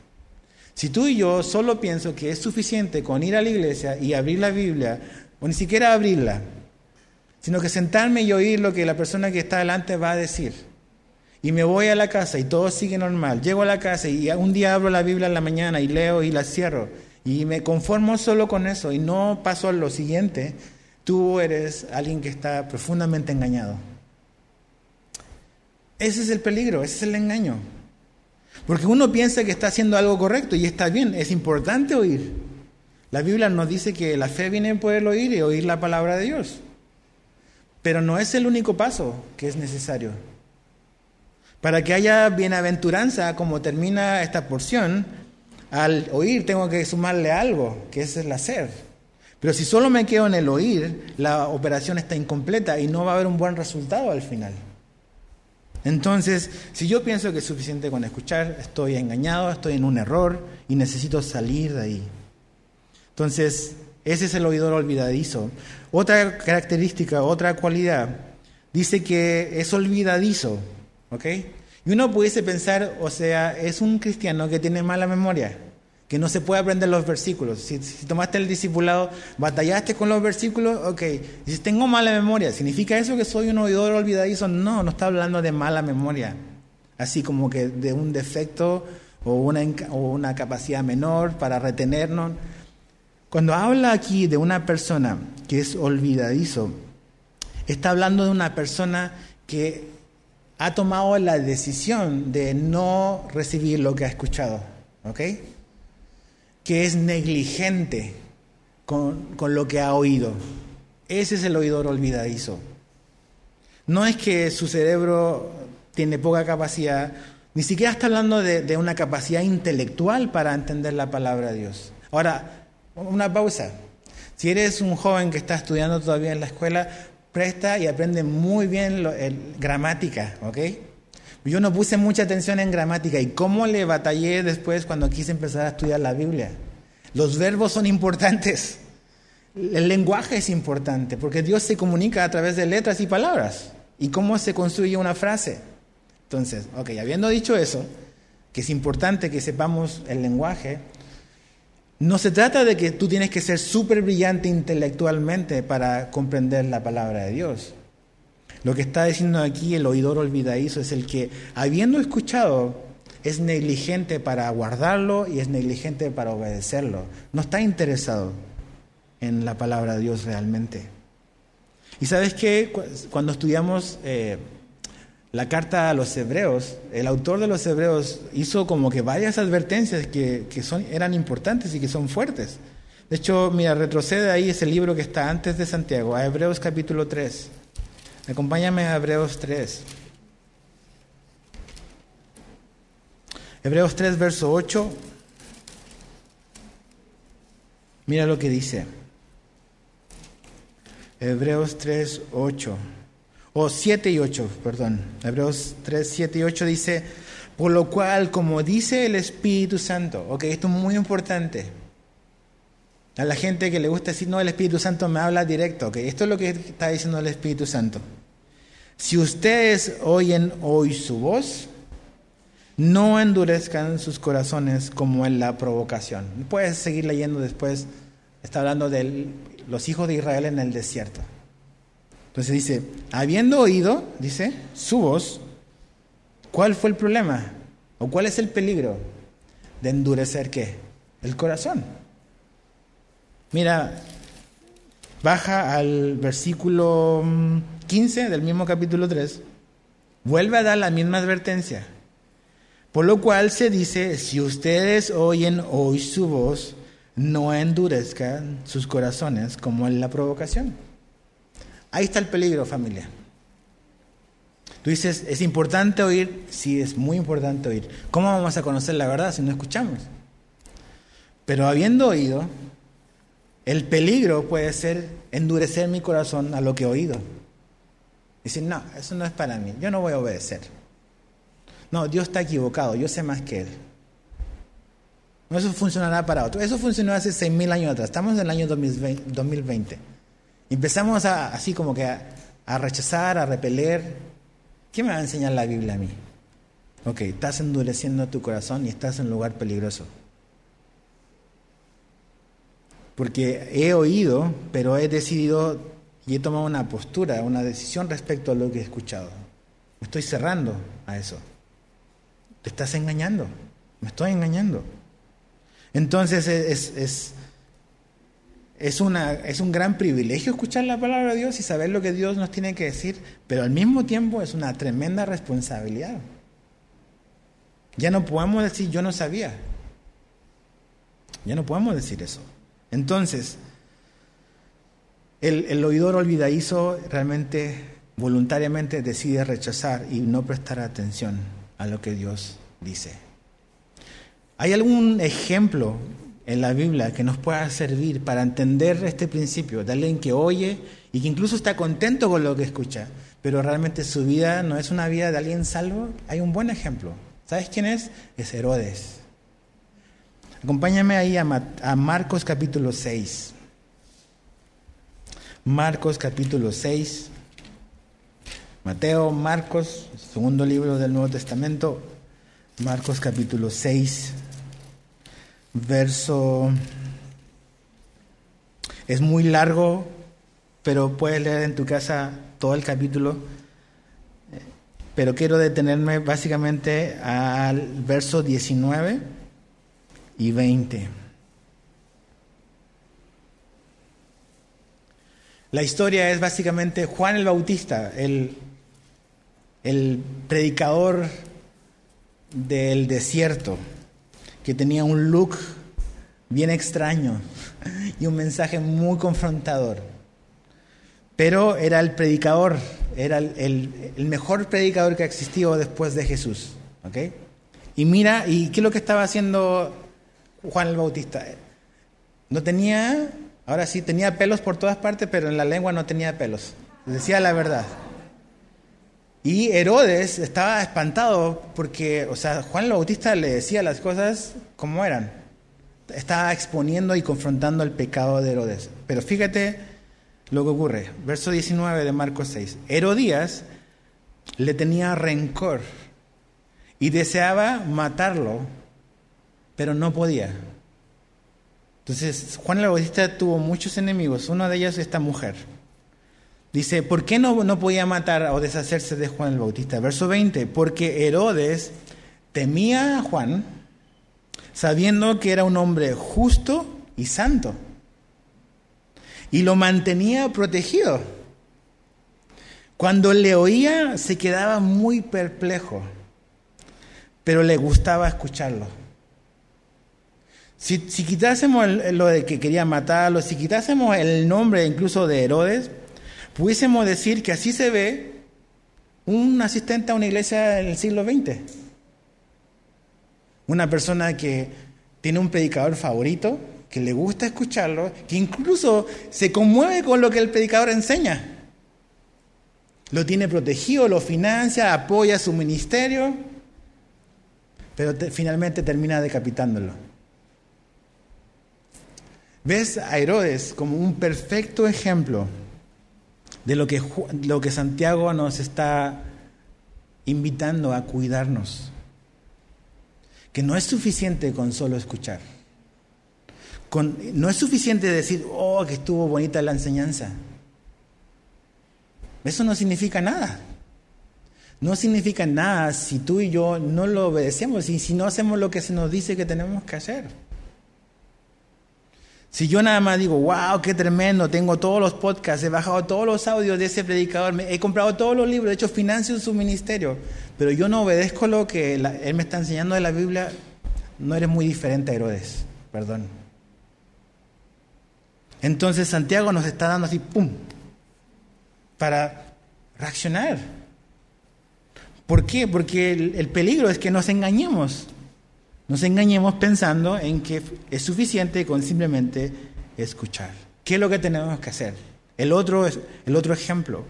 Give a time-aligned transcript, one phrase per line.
[0.74, 4.12] Si tú y yo solo pienso que es suficiente con ir a la iglesia y
[4.12, 5.00] abrir la Biblia,
[5.40, 6.42] o ni siquiera abrirla,
[7.40, 10.52] sino que sentarme y oír lo que la persona que está delante va a decir.
[11.42, 13.42] Y me voy a la casa y todo sigue normal.
[13.42, 16.22] Llego a la casa y un día abro la Biblia en la mañana y leo
[16.22, 16.88] y la cierro.
[17.22, 20.54] Y me conformo solo con eso y no paso a lo siguiente.
[21.04, 23.76] Tú eres alguien que está profundamente engañado.
[25.98, 27.58] Ese es el peligro, ese es el engaño.
[28.66, 32.32] Porque uno piensa que está haciendo algo correcto y está bien, es importante oír.
[33.10, 36.16] La Biblia nos dice que la fe viene por el oír y oír la palabra
[36.16, 36.60] de Dios.
[37.82, 40.10] Pero no es el único paso que es necesario.
[41.60, 45.06] Para que haya bienaventuranza, como termina esta porción,
[45.70, 48.70] al oír tengo que sumarle algo, que es el hacer.
[49.40, 53.12] Pero si solo me quedo en el oír, la operación está incompleta y no va
[53.12, 54.52] a haber un buen resultado al final.
[55.84, 60.40] Entonces, si yo pienso que es suficiente con escuchar, estoy engañado, estoy en un error
[60.68, 62.02] y necesito salir de ahí.
[63.10, 65.50] Entonces, ese es el oidor olvidadizo.
[65.92, 68.08] Otra característica, otra cualidad,
[68.72, 70.58] dice que es olvidadizo,
[71.10, 71.24] ¿ok?
[71.86, 75.56] Y uno pudiese pensar, o sea, es un cristiano que tiene mala memoria
[76.08, 77.60] que no se puede aprender los versículos.
[77.60, 81.02] Si, tomaste el discipulado, batallaste con los versículos, ok.
[81.46, 84.48] si tengo mala memoria, ¿significa eso que soy un oidor olvidadizo?
[84.48, 86.36] No, no está hablando de mala memoria,
[86.98, 88.86] así como que de un defecto
[89.24, 92.32] o una, o una capacidad menor para retenernos.
[93.30, 96.70] Cuando habla aquí de una persona que es olvidadizo,
[97.66, 99.12] está hablando de una persona
[99.46, 99.88] que
[100.58, 104.62] ha tomado la decisión de no recibir lo que ha escuchado.
[105.02, 105.20] ¿Ok?
[106.64, 108.14] Que es negligente
[108.86, 110.32] con, lo que ha oído.
[111.08, 112.58] Ese es el oidor olvidadizo.
[113.86, 115.52] No es que su cerebro
[115.94, 117.12] tiene poca capacidad,
[117.52, 121.92] ni siquiera está hablando de, de, una capacidad intelectual para entender la palabra de Dios.
[122.10, 123.70] Ahora, una pausa.
[124.36, 126.88] Si eres un joven que está estudiando todavía en la escuela,
[127.30, 129.06] presta y aprende muy bien
[129.58, 130.58] gramática, ¿ok?
[131.44, 135.66] Yo no puse mucha atención en gramática y cómo le batallé después cuando quise empezar
[135.66, 136.50] a estudiar la Biblia.
[137.12, 138.78] Los verbos son importantes.
[139.54, 143.72] El lenguaje es importante porque Dios se comunica a través de letras y palabras.
[143.98, 145.60] ¿Y cómo se construye una frase?
[146.24, 147.84] Entonces, ok, habiendo dicho eso,
[148.52, 150.78] que es importante que sepamos el lenguaje,
[151.98, 156.82] no se trata de que tú tienes que ser súper brillante intelectualmente para comprender la
[156.82, 157.74] palabra de Dios.
[158.64, 162.82] Lo que está diciendo aquí el oidor olvidadizo es el que, habiendo escuchado,
[163.22, 167.04] es negligente para guardarlo y es negligente para obedecerlo.
[167.32, 168.32] No está interesado
[169.20, 170.86] en la palabra de Dios realmente.
[172.00, 172.72] Y sabes que
[173.10, 174.38] cuando estudiamos eh,
[175.32, 180.06] la carta a los hebreos, el autor de los hebreos hizo como que varias advertencias
[180.06, 182.58] que, son, eran importantes y que son fuertes.
[183.10, 187.06] De hecho, mira, retrocede ahí ese libro que está antes de Santiago, a Hebreos capítulo
[187.06, 187.50] 3.
[188.28, 189.82] Acompáñame a Hebreos 3.
[193.62, 194.90] Hebreos 3, verso 8.
[198.06, 198.86] Mira lo que dice.
[201.20, 202.76] Hebreos 3, 8.
[203.52, 205.04] O 7 y 8, perdón.
[205.22, 207.04] Hebreos 3, 7 y 8 dice,
[207.56, 211.83] por lo cual, como dice el Espíritu Santo, ok, esto es muy importante.
[213.16, 215.96] A la gente que le gusta decir, no, el Espíritu Santo me habla directo, ok,
[215.98, 218.00] esto es lo que está diciendo el Espíritu Santo.
[218.96, 221.68] Si ustedes oyen hoy su voz,
[222.76, 226.24] no endurezcan sus corazones como en la provocación.
[226.48, 227.86] Puedes seguir leyendo después,
[228.42, 229.28] está hablando de
[229.68, 231.20] los hijos de Israel en el desierto.
[232.28, 235.40] Entonces dice, habiendo oído, dice, su voz,
[236.50, 237.52] ¿cuál fue el problema?
[237.98, 238.98] ¿O cuál es el peligro
[239.80, 240.74] de endurecer qué?
[241.22, 241.84] El corazón.
[243.54, 243.92] Mira,
[245.22, 247.22] baja al versículo
[247.86, 249.42] 15 mm, del mismo capítulo 3,
[250.24, 251.86] vuelve a dar la misma advertencia.
[252.90, 256.74] Por lo cual se dice, si ustedes oyen hoy su voz,
[257.14, 260.74] no endurezcan sus corazones como en la provocación.
[261.92, 263.08] Ahí está el peligro, familia.
[264.82, 266.44] Tú dices, ¿es importante oír?
[266.50, 267.88] Sí, es muy importante oír.
[268.10, 270.00] ¿Cómo vamos a conocer la verdad si no escuchamos?
[271.46, 272.48] Pero habiendo oído,
[273.64, 277.16] el peligro puede ser endurecer mi corazón a lo que he oído.
[278.42, 280.60] Decir, no, eso no es para mí, yo no voy a obedecer.
[281.90, 283.68] No, Dios está equivocado, yo sé más que Él.
[285.48, 286.60] No, eso funcionará para otro.
[286.60, 289.98] Eso funcionó hace 6.000 años atrás, estamos en el año 2020.
[290.70, 294.16] Empezamos a, así como que a, rechazar, a repeler.
[294.92, 296.08] ¿Qué me va a enseñar la Biblia a mí?
[297.04, 300.06] Ok, estás endureciendo tu corazón y estás en un lugar peligroso.
[303.14, 305.78] Porque he oído, pero he decidido
[306.26, 309.30] y he tomado una postura, una decisión respecto a lo que he escuchado.
[310.00, 310.74] Me estoy cerrando
[311.06, 311.38] a eso.
[312.62, 313.46] Te estás engañando.
[314.00, 314.82] Me estoy engañando.
[315.92, 317.34] Entonces es
[318.78, 322.12] es, una, es un gran privilegio escuchar la palabra de Dios y saber lo que
[322.12, 326.18] Dios nos tiene que decir, pero al mismo tiempo es una tremenda responsabilidad.
[327.96, 329.54] Ya no podemos decir yo no sabía.
[331.44, 332.40] Ya no podemos decir eso.
[332.90, 333.58] Entonces,
[335.40, 337.76] el, oidor olvidadizo realmente
[338.16, 341.38] voluntariamente decide rechazar y no prestar atención
[341.76, 343.12] a lo que Dios dice.
[344.56, 345.96] ¿Hay algún ejemplo
[346.46, 350.78] en la Biblia que nos pueda servir para entender este principio de alguien que oye
[351.12, 353.08] y que incluso está contento con lo que escucha,
[353.42, 357.12] pero realmente su vida no es una vida de alguien salvo, hay un buen ejemplo.
[357.46, 358.10] ¿Sabes quién es?
[358.36, 359.13] Es Herodes.
[360.64, 361.44] Acompáñame ahí a,
[361.94, 363.52] Marcos capítulo 6.
[365.66, 367.28] Marcos capítulo 6.
[368.82, 372.00] Mateo, Marcos, segundo libro del Nuevo Testamento.
[372.82, 374.32] Marcos capítulo 6
[375.74, 376.70] verso...
[379.06, 380.08] Es muy largo,
[380.82, 383.36] pero puedes leer en tu casa todo el capítulo.
[385.14, 389.43] Pero quiero detenerme básicamente al verso 19
[390.38, 391.08] y 20.
[395.72, 398.56] La historia es básicamente Juan el Bautista, el,
[399.82, 401.26] el predicador
[402.54, 403.76] del desierto
[404.62, 405.58] que tenía un look
[406.48, 407.40] bien extraño
[408.20, 409.98] y un mensaje muy confrontador.
[411.36, 412.76] Pero era el predicador,
[413.16, 416.74] era el, mejor predicador que ha existido después de Jesús.
[417.96, 419.92] Y mira, ¿y qué es lo que estaba haciendo
[420.70, 421.44] Juan el Bautista?
[422.48, 423.30] No tenía,
[423.66, 426.74] ahora sí, tenía pelos por todas partes, pero en la lengua no tenía pelos.
[427.06, 427.84] Decía la verdad.
[429.42, 435.04] Y Herodes estaba espantado porque, o sea, Juan el Bautista le decía las cosas como
[435.04, 435.32] eran.
[436.14, 438.88] estaba exponiendo y confrontando el pecado de Herodes.
[439.06, 439.78] Pero fíjate
[440.50, 441.10] lo que ocurre.
[441.26, 442.78] Verso 19 de Marcos 6.
[442.88, 443.64] Herodías
[444.56, 445.80] le tenía rencor
[446.98, 448.60] y deseaba matarlo,
[449.76, 450.52] pero no podía.
[452.00, 455.54] Entonces, Juan el Bautista tuvo muchos enemigos, uno de ellos esta mujer.
[456.72, 460.00] Dice, ¿por qué no, no podía matar o deshacerse de Juan el Bautista?
[460.00, 461.92] Verso 20, porque Herodes
[462.52, 463.64] temía a Juan,
[464.72, 466.84] sabiendo que era un hombre justo
[467.16, 467.74] y santo,
[469.50, 471.20] y lo mantenía protegido.
[472.96, 476.02] Cuando le oía se quedaba muy perplejo,
[477.44, 479.03] pero le gustaba escucharlo.
[480.84, 485.90] Si, quitásemos lo de que quería matarlo, si quitásemos el nombre incluso de Herodes,
[486.52, 488.32] pudiésemos decir que así se ve
[489.24, 491.56] un asistente a una iglesia en el siglo XX.
[493.66, 494.68] Una persona que
[495.22, 500.38] tiene un predicador favorito, que le gusta escucharlo, que incluso se conmueve con lo que
[500.38, 501.62] el predicador enseña.
[503.10, 506.36] Lo tiene protegido, lo financia, apoya su ministerio,
[507.96, 510.13] pero finalmente termina decapitándolo.
[512.64, 515.46] Ves a Herodes como un perfecto ejemplo
[516.64, 517.02] de lo que,
[517.42, 519.22] lo que Santiago nos está
[520.24, 521.90] invitando a cuidarnos.
[523.52, 525.40] Que no es suficiente con solo escuchar.
[526.88, 530.32] Con, no es suficiente decir, oh, que estuvo bonita la enseñanza.
[532.44, 533.60] Eso no significa nada.
[534.80, 538.70] No significa nada si tú y yo no lo obedecemos y si no hacemos lo
[538.70, 540.24] que se nos dice que tenemos que hacer.
[542.54, 546.24] Si yo nada más digo, wow, qué tremendo, tengo todos los podcasts, he bajado todos
[546.24, 550.16] los audios de ese predicador, he comprado todos los libros, he hecho financio su ministerio,
[550.56, 553.50] pero yo no obedezco lo que él me está enseñando de la Biblia,
[554.20, 556.28] no eres muy diferente a Herodes, perdón.
[558.62, 560.50] Entonces Santiago nos está dando así, ¡pum!,
[561.98, 562.54] para
[563.00, 563.58] reaccionar.
[565.26, 565.66] ¿Por qué?
[565.66, 568.06] Porque el peligro es que nos engañemos.
[568.86, 572.52] Nos engañemos pensando en que es suficiente con simplemente
[572.96, 573.50] escuchar.
[573.82, 574.94] ¿Qué es lo que tenemos que hacer?
[575.38, 577.04] El otro, el otro ejemplo,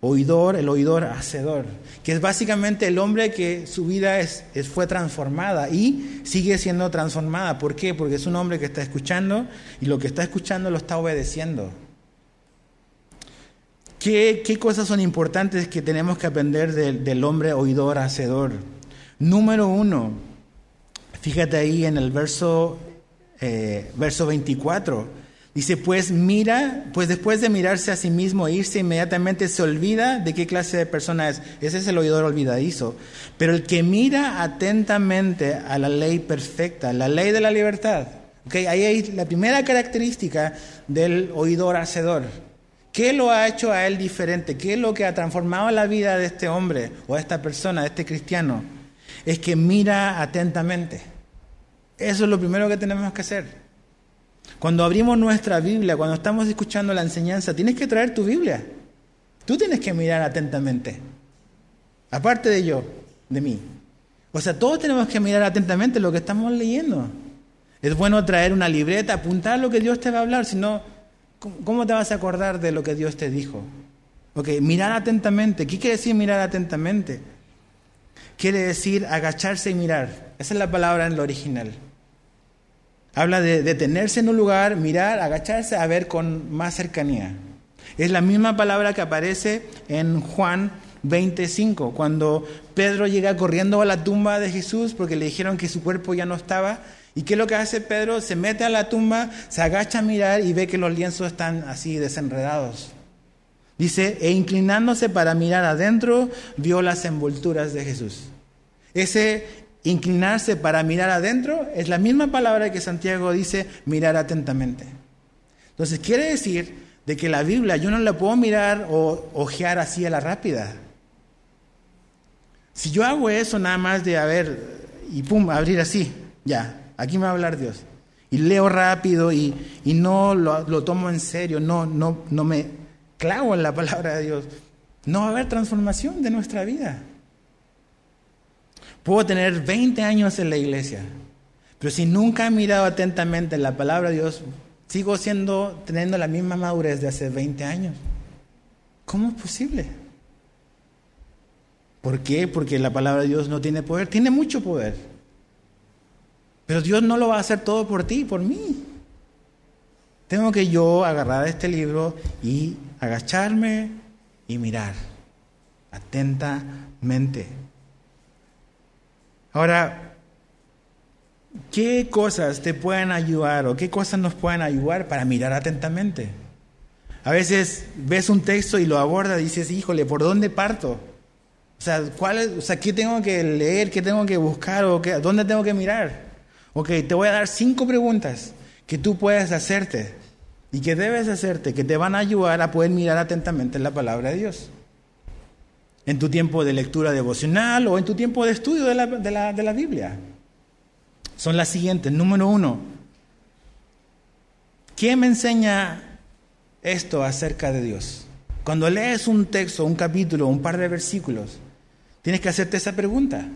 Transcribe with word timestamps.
oidor, 0.00 0.56
el 0.56 0.68
oidor 0.68 1.04
hacedor, 1.04 1.64
que 2.02 2.12
es 2.12 2.20
básicamente 2.20 2.86
el 2.86 2.98
hombre 2.98 3.32
que 3.32 3.66
su 3.66 3.86
vida 3.86 4.20
es, 4.20 4.44
fue 4.72 4.86
transformada 4.86 5.70
y 5.70 6.20
sigue 6.24 6.58
siendo 6.58 6.90
transformada. 6.90 7.58
¿Por 7.58 7.74
qué? 7.74 7.94
Porque 7.94 8.16
es 8.16 8.26
un 8.26 8.36
hombre 8.36 8.58
que 8.58 8.66
está 8.66 8.82
escuchando 8.82 9.46
y 9.80 9.86
lo 9.86 9.98
que 9.98 10.06
está 10.06 10.22
escuchando 10.22 10.70
lo 10.70 10.76
está 10.76 10.98
obedeciendo. 10.98 11.70
¿Qué, 13.98 14.42
qué 14.44 14.58
cosas 14.58 14.86
son 14.86 15.00
importantes 15.00 15.68
que 15.68 15.80
tenemos 15.80 16.18
que 16.18 16.26
aprender 16.26 16.74
del 16.74 17.24
hombre 17.24 17.54
oidor 17.54 17.96
hacedor? 17.96 18.52
Número 19.18 19.68
uno, 19.68 20.12
Fíjate 21.24 21.56
ahí 21.56 21.86
en 21.86 21.96
el 21.96 22.10
verso, 22.10 22.78
eh, 23.40 23.90
verso 23.94 24.26
24. 24.26 25.08
Dice, 25.54 25.78
pues 25.78 26.10
mira, 26.10 26.84
pues 26.92 27.08
después 27.08 27.40
de 27.40 27.48
mirarse 27.48 27.90
a 27.90 27.96
sí 27.96 28.10
mismo 28.10 28.46
e 28.46 28.52
irse 28.52 28.80
inmediatamente 28.80 29.48
se 29.48 29.62
olvida 29.62 30.18
de 30.18 30.34
qué 30.34 30.46
clase 30.46 30.76
de 30.76 30.84
persona 30.84 31.30
es. 31.30 31.40
Ese 31.62 31.78
es 31.78 31.86
el 31.86 31.96
oidor 31.96 32.24
olvidadizo. 32.24 32.94
Pero 33.38 33.54
el 33.54 33.62
que 33.62 33.82
mira 33.82 34.42
atentamente 34.42 35.54
a 35.54 35.78
la 35.78 35.88
ley 35.88 36.18
perfecta, 36.18 36.92
la 36.92 37.08
ley 37.08 37.32
de 37.32 37.40
la 37.40 37.50
libertad. 37.50 38.06
Okay, 38.44 38.66
ahí 38.66 38.84
hay 38.84 39.02
la 39.12 39.24
primera 39.24 39.64
característica 39.64 40.52
del 40.88 41.30
oidor 41.34 41.76
hacedor. 41.76 42.24
¿Qué 42.92 43.14
lo 43.14 43.30
ha 43.30 43.48
hecho 43.48 43.72
a 43.72 43.86
él 43.86 43.96
diferente? 43.96 44.58
¿Qué 44.58 44.74
es 44.74 44.78
lo 44.78 44.92
que 44.92 45.06
ha 45.06 45.14
transformado 45.14 45.70
la 45.70 45.86
vida 45.86 46.18
de 46.18 46.26
este 46.26 46.48
hombre 46.48 46.90
o 47.06 47.14
de 47.14 47.22
esta 47.22 47.40
persona, 47.40 47.80
de 47.80 47.86
este 47.86 48.04
cristiano? 48.04 48.62
Es 49.24 49.38
que 49.38 49.56
mira 49.56 50.20
atentamente. 50.20 51.13
Eso 51.98 52.24
es 52.24 52.30
lo 52.30 52.38
primero 52.38 52.68
que 52.68 52.76
tenemos 52.76 53.12
que 53.12 53.20
hacer. 53.20 53.64
Cuando 54.58 54.84
abrimos 54.84 55.16
nuestra 55.16 55.60
Biblia, 55.60 55.96
cuando 55.96 56.14
estamos 56.14 56.48
escuchando 56.48 56.92
la 56.94 57.02
enseñanza, 57.02 57.54
tienes 57.54 57.74
que 57.74 57.86
traer 57.86 58.14
tu 58.14 58.24
Biblia. 58.24 58.64
Tú 59.44 59.56
tienes 59.56 59.80
que 59.80 59.92
mirar 59.92 60.22
atentamente. 60.22 61.00
Aparte 62.10 62.48
de 62.48 62.64
yo, 62.64 62.84
de 63.28 63.40
mí. 63.40 63.60
O 64.32 64.40
sea, 64.40 64.58
todos 64.58 64.78
tenemos 64.78 65.06
que 65.08 65.20
mirar 65.20 65.42
atentamente 65.42 66.00
lo 66.00 66.10
que 66.10 66.18
estamos 66.18 66.52
leyendo. 66.52 67.08
Es 67.82 67.94
bueno 67.94 68.24
traer 68.24 68.52
una 68.52 68.68
libreta, 68.68 69.14
apuntar 69.14 69.58
lo 69.58 69.70
que 69.70 69.80
Dios 69.80 70.00
te 70.00 70.10
va 70.10 70.18
a 70.18 70.22
hablar, 70.22 70.46
si 70.46 70.56
no, 70.56 70.82
¿cómo 71.64 71.86
te 71.86 71.92
vas 71.92 72.10
a 72.10 72.14
acordar 72.14 72.58
de 72.58 72.72
lo 72.72 72.82
que 72.82 72.94
Dios 72.94 73.16
te 73.16 73.30
dijo? 73.30 73.62
Ok, 74.34 74.48
mirar 74.60 74.92
atentamente. 74.92 75.66
¿Qué 75.66 75.78
quiere 75.78 75.96
decir 75.96 76.14
mirar 76.14 76.40
atentamente? 76.40 77.20
Quiere 78.36 78.60
decir 78.60 79.06
agacharse 79.06 79.70
y 79.70 79.74
mirar. 79.74 80.23
Esa 80.38 80.54
es 80.54 80.58
la 80.58 80.70
palabra 80.70 81.06
en 81.06 81.14
el 81.14 81.20
original. 81.20 81.72
Habla 83.14 83.40
de 83.40 83.62
detenerse 83.62 84.20
en 84.20 84.28
un 84.28 84.36
lugar, 84.36 84.76
mirar, 84.76 85.20
agacharse, 85.20 85.76
a 85.76 85.86
ver 85.86 86.08
con 86.08 86.52
más 86.52 86.74
cercanía. 86.74 87.34
Es 87.96 88.10
la 88.10 88.20
misma 88.20 88.56
palabra 88.56 88.92
que 88.92 89.00
aparece 89.00 89.62
en 89.88 90.20
Juan 90.20 90.72
25, 91.04 91.92
cuando 91.92 92.46
Pedro 92.74 93.06
llega 93.06 93.36
corriendo 93.36 93.82
a 93.82 93.84
la 93.84 94.02
tumba 94.02 94.40
de 94.40 94.50
Jesús 94.50 94.94
porque 94.94 95.16
le 95.16 95.26
dijeron 95.26 95.56
que 95.56 95.68
su 95.68 95.82
cuerpo 95.82 96.14
ya 96.14 96.26
no 96.26 96.34
estaba. 96.34 96.80
¿Y 97.14 97.22
qué 97.22 97.34
es 97.34 97.38
lo 97.38 97.46
que 97.46 97.54
hace 97.54 97.80
Pedro? 97.80 98.20
Se 98.20 98.34
mete 98.34 98.64
a 98.64 98.70
la 98.70 98.88
tumba, 98.88 99.30
se 99.48 99.62
agacha 99.62 100.00
a 100.00 100.02
mirar 100.02 100.40
y 100.40 100.52
ve 100.52 100.66
que 100.66 100.78
los 100.78 100.92
lienzos 100.92 101.28
están 101.28 101.64
así 101.68 101.96
desenredados. 101.96 102.90
Dice, 103.78 104.18
e 104.20 104.30
inclinándose 104.30 105.08
para 105.08 105.34
mirar 105.34 105.64
adentro, 105.64 106.30
vio 106.56 106.82
las 106.82 107.04
envolturas 107.04 107.72
de 107.72 107.84
Jesús. 107.84 108.24
Ese 108.94 109.63
Inclinarse 109.84 110.56
para 110.56 110.82
mirar 110.82 111.10
adentro 111.10 111.68
es 111.74 111.88
la 111.88 111.98
misma 111.98 112.28
palabra 112.28 112.72
que 112.72 112.80
Santiago 112.80 113.32
dice 113.32 113.66
mirar 113.84 114.16
atentamente. 114.16 114.86
Entonces 115.70 115.98
quiere 115.98 116.30
decir 116.30 116.74
de 117.04 117.16
que 117.16 117.28
la 117.28 117.42
Biblia 117.42 117.76
yo 117.76 117.90
no 117.90 117.98
la 117.98 118.16
puedo 118.16 118.34
mirar 118.34 118.88
o 118.90 119.28
ojear 119.34 119.78
así 119.78 120.06
a 120.06 120.10
la 120.10 120.20
rápida. 120.20 120.74
Si 122.72 122.90
yo 122.90 123.04
hago 123.04 123.28
eso 123.28 123.58
nada 123.58 123.76
más 123.76 124.04
de 124.04 124.16
a 124.16 124.24
ver 124.24 124.58
y 125.12 125.22
pum, 125.22 125.50
abrir 125.50 125.78
así, 125.78 126.12
ya, 126.44 126.80
aquí 126.96 127.18
me 127.18 127.24
va 127.24 127.28
a 127.28 127.32
hablar 127.32 127.58
Dios. 127.58 127.82
Y 128.30 128.38
leo 128.38 128.70
rápido 128.70 129.32
y, 129.32 129.54
no 129.84 130.34
lo, 130.34 130.66
lo, 130.66 130.82
tomo 130.82 131.10
en 131.10 131.20
serio, 131.20 131.60
no, 131.60 131.84
no, 131.84 132.24
no 132.30 132.42
me 132.42 132.66
clavo 133.18 133.54
en 133.54 133.62
la 133.62 133.74
palabra 133.74 134.16
de 134.16 134.22
Dios. 134.24 134.44
No 135.04 135.20
va 135.20 135.26
a 135.26 135.30
haber 135.30 135.48
transformación 135.48 136.22
de 136.22 136.30
nuestra 136.30 136.64
vida. 136.64 137.02
Puedo 139.04 139.24
tener 139.24 139.60
20 139.60 140.02
años 140.02 140.38
en 140.38 140.50
la 140.50 140.56
iglesia, 140.56 141.02
pero 141.78 141.90
si 141.90 142.06
nunca 142.06 142.46
he 142.46 142.50
mirado 142.50 142.86
atentamente 142.86 143.58
la 143.58 143.76
palabra 143.76 144.08
de 144.08 144.16
Dios, 144.16 144.42
sigo 144.88 145.18
siendo, 145.18 145.82
teniendo 145.84 146.16
la 146.18 146.26
misma 146.26 146.56
madurez 146.56 147.02
de 147.02 147.08
hace 147.08 147.28
20 147.28 147.64
años. 147.64 147.94
¿Cómo 149.04 149.28
es 149.28 149.34
posible? 149.34 149.86
¿Por 152.00 152.20
qué? 152.20 152.48
Porque 152.48 152.78
la 152.78 152.92
palabra 152.92 153.22
de 153.22 153.28
Dios 153.28 153.48
no 153.48 153.60
tiene 153.60 153.82
poder, 153.82 154.08
tiene 154.08 154.30
mucho 154.30 154.62
poder. 154.62 154.96
Pero 156.66 156.80
Dios 156.80 157.02
no 157.02 157.18
lo 157.18 157.28
va 157.28 157.36
a 157.36 157.40
hacer 157.40 157.60
todo 157.60 157.86
por 157.86 158.04
ti, 158.04 158.24
por 158.24 158.40
mí. 158.40 158.84
Tengo 160.28 160.50
que 160.50 160.68
yo 160.68 161.04
agarrar 161.04 161.46
este 161.46 161.68
libro 161.68 162.16
y 162.42 162.76
agacharme 163.00 163.90
y 164.48 164.56
mirar 164.56 164.94
atentamente. 165.90 167.63
Ahora, 169.54 170.16
¿qué 171.70 172.08
cosas 172.10 172.60
te 172.60 172.74
pueden 172.74 173.12
ayudar 173.12 173.66
o 173.66 173.76
qué 173.76 173.88
cosas 173.88 174.18
nos 174.18 174.34
pueden 174.34 174.62
ayudar 174.62 175.06
para 175.06 175.24
mirar 175.24 175.52
atentamente? 175.52 176.28
A 177.22 177.30
veces 177.30 177.86
ves 177.94 178.28
un 178.28 178.40
texto 178.40 178.80
y 178.80 178.84
lo 178.84 178.98
abordas 178.98 179.40
y 179.40 179.44
dices, 179.44 179.70
híjole, 179.70 180.06
¿por 180.06 180.22
dónde 180.22 180.50
parto? 180.50 180.98
O 181.78 181.82
sea, 181.82 182.02
¿cuál 182.18 182.58
o 182.58 182.60
sea, 182.60 182.80
¿qué 182.80 182.92
tengo 182.92 183.22
que 183.22 183.44
leer? 183.44 183.92
¿Qué 183.92 184.02
tengo 184.02 184.26
que 184.26 184.36
buscar? 184.36 184.84
¿O 184.86 185.00
qué, 185.00 185.12
¿Dónde 185.14 185.44
tengo 185.44 185.62
que 185.62 185.72
mirar? 185.72 186.24
Ok, 186.72 186.88
te 187.06 187.14
voy 187.14 187.28
a 187.28 187.32
dar 187.32 187.46
cinco 187.46 187.86
preguntas 187.86 188.54
que 188.88 188.98
tú 188.98 189.16
puedes 189.16 189.52
hacerte 189.52 190.14
y 190.72 190.80
que 190.80 190.96
debes 190.96 191.28
hacerte, 191.28 191.74
que 191.74 191.84
te 191.84 191.96
van 191.96 192.16
a 192.16 192.18
ayudar 192.18 192.60
a 192.60 192.72
poder 192.72 192.90
mirar 192.90 193.18
atentamente 193.18 193.78
la 193.78 193.92
palabra 193.92 194.30
de 194.30 194.36
Dios. 194.36 194.70
En 196.06 196.18
tu 196.18 196.28
tiempo 196.28 196.64
de 196.64 196.72
lectura 196.72 197.12
devocional 197.12 197.86
o 197.86 197.98
en 197.98 198.04
tu 198.04 198.14
tiempo 198.14 198.44
de 198.44 198.52
estudio 198.52 198.84
de 198.84 198.94
la, 198.94 199.06
de 199.06 199.30
la, 199.30 199.52
de 199.52 199.62
la 199.62 199.72
Biblia. 199.72 200.18
Son 201.36 201.56
las 201.56 201.68
siguientes. 201.68 202.12
Número 202.12 202.48
uno, 202.48 202.78
¿qué 204.96 205.16
me 205.16 205.26
enseña 205.26 206.14
esto 206.84 207.24
acerca 207.24 207.72
de 207.72 207.82
Dios. 207.82 208.26
Cuando 208.62 208.88
lees 208.88 209.26
un 209.26 209.46
texto, 209.46 209.84
un 209.84 209.96
capítulo, 209.96 210.46
un 210.46 210.60
par 210.60 210.78
de 210.78 210.86
versículos, 210.86 211.58
tienes 212.22 212.40
que 212.40 212.50
hacerte 212.50 212.76
esa 212.76 212.92
pregunta. 212.92 213.48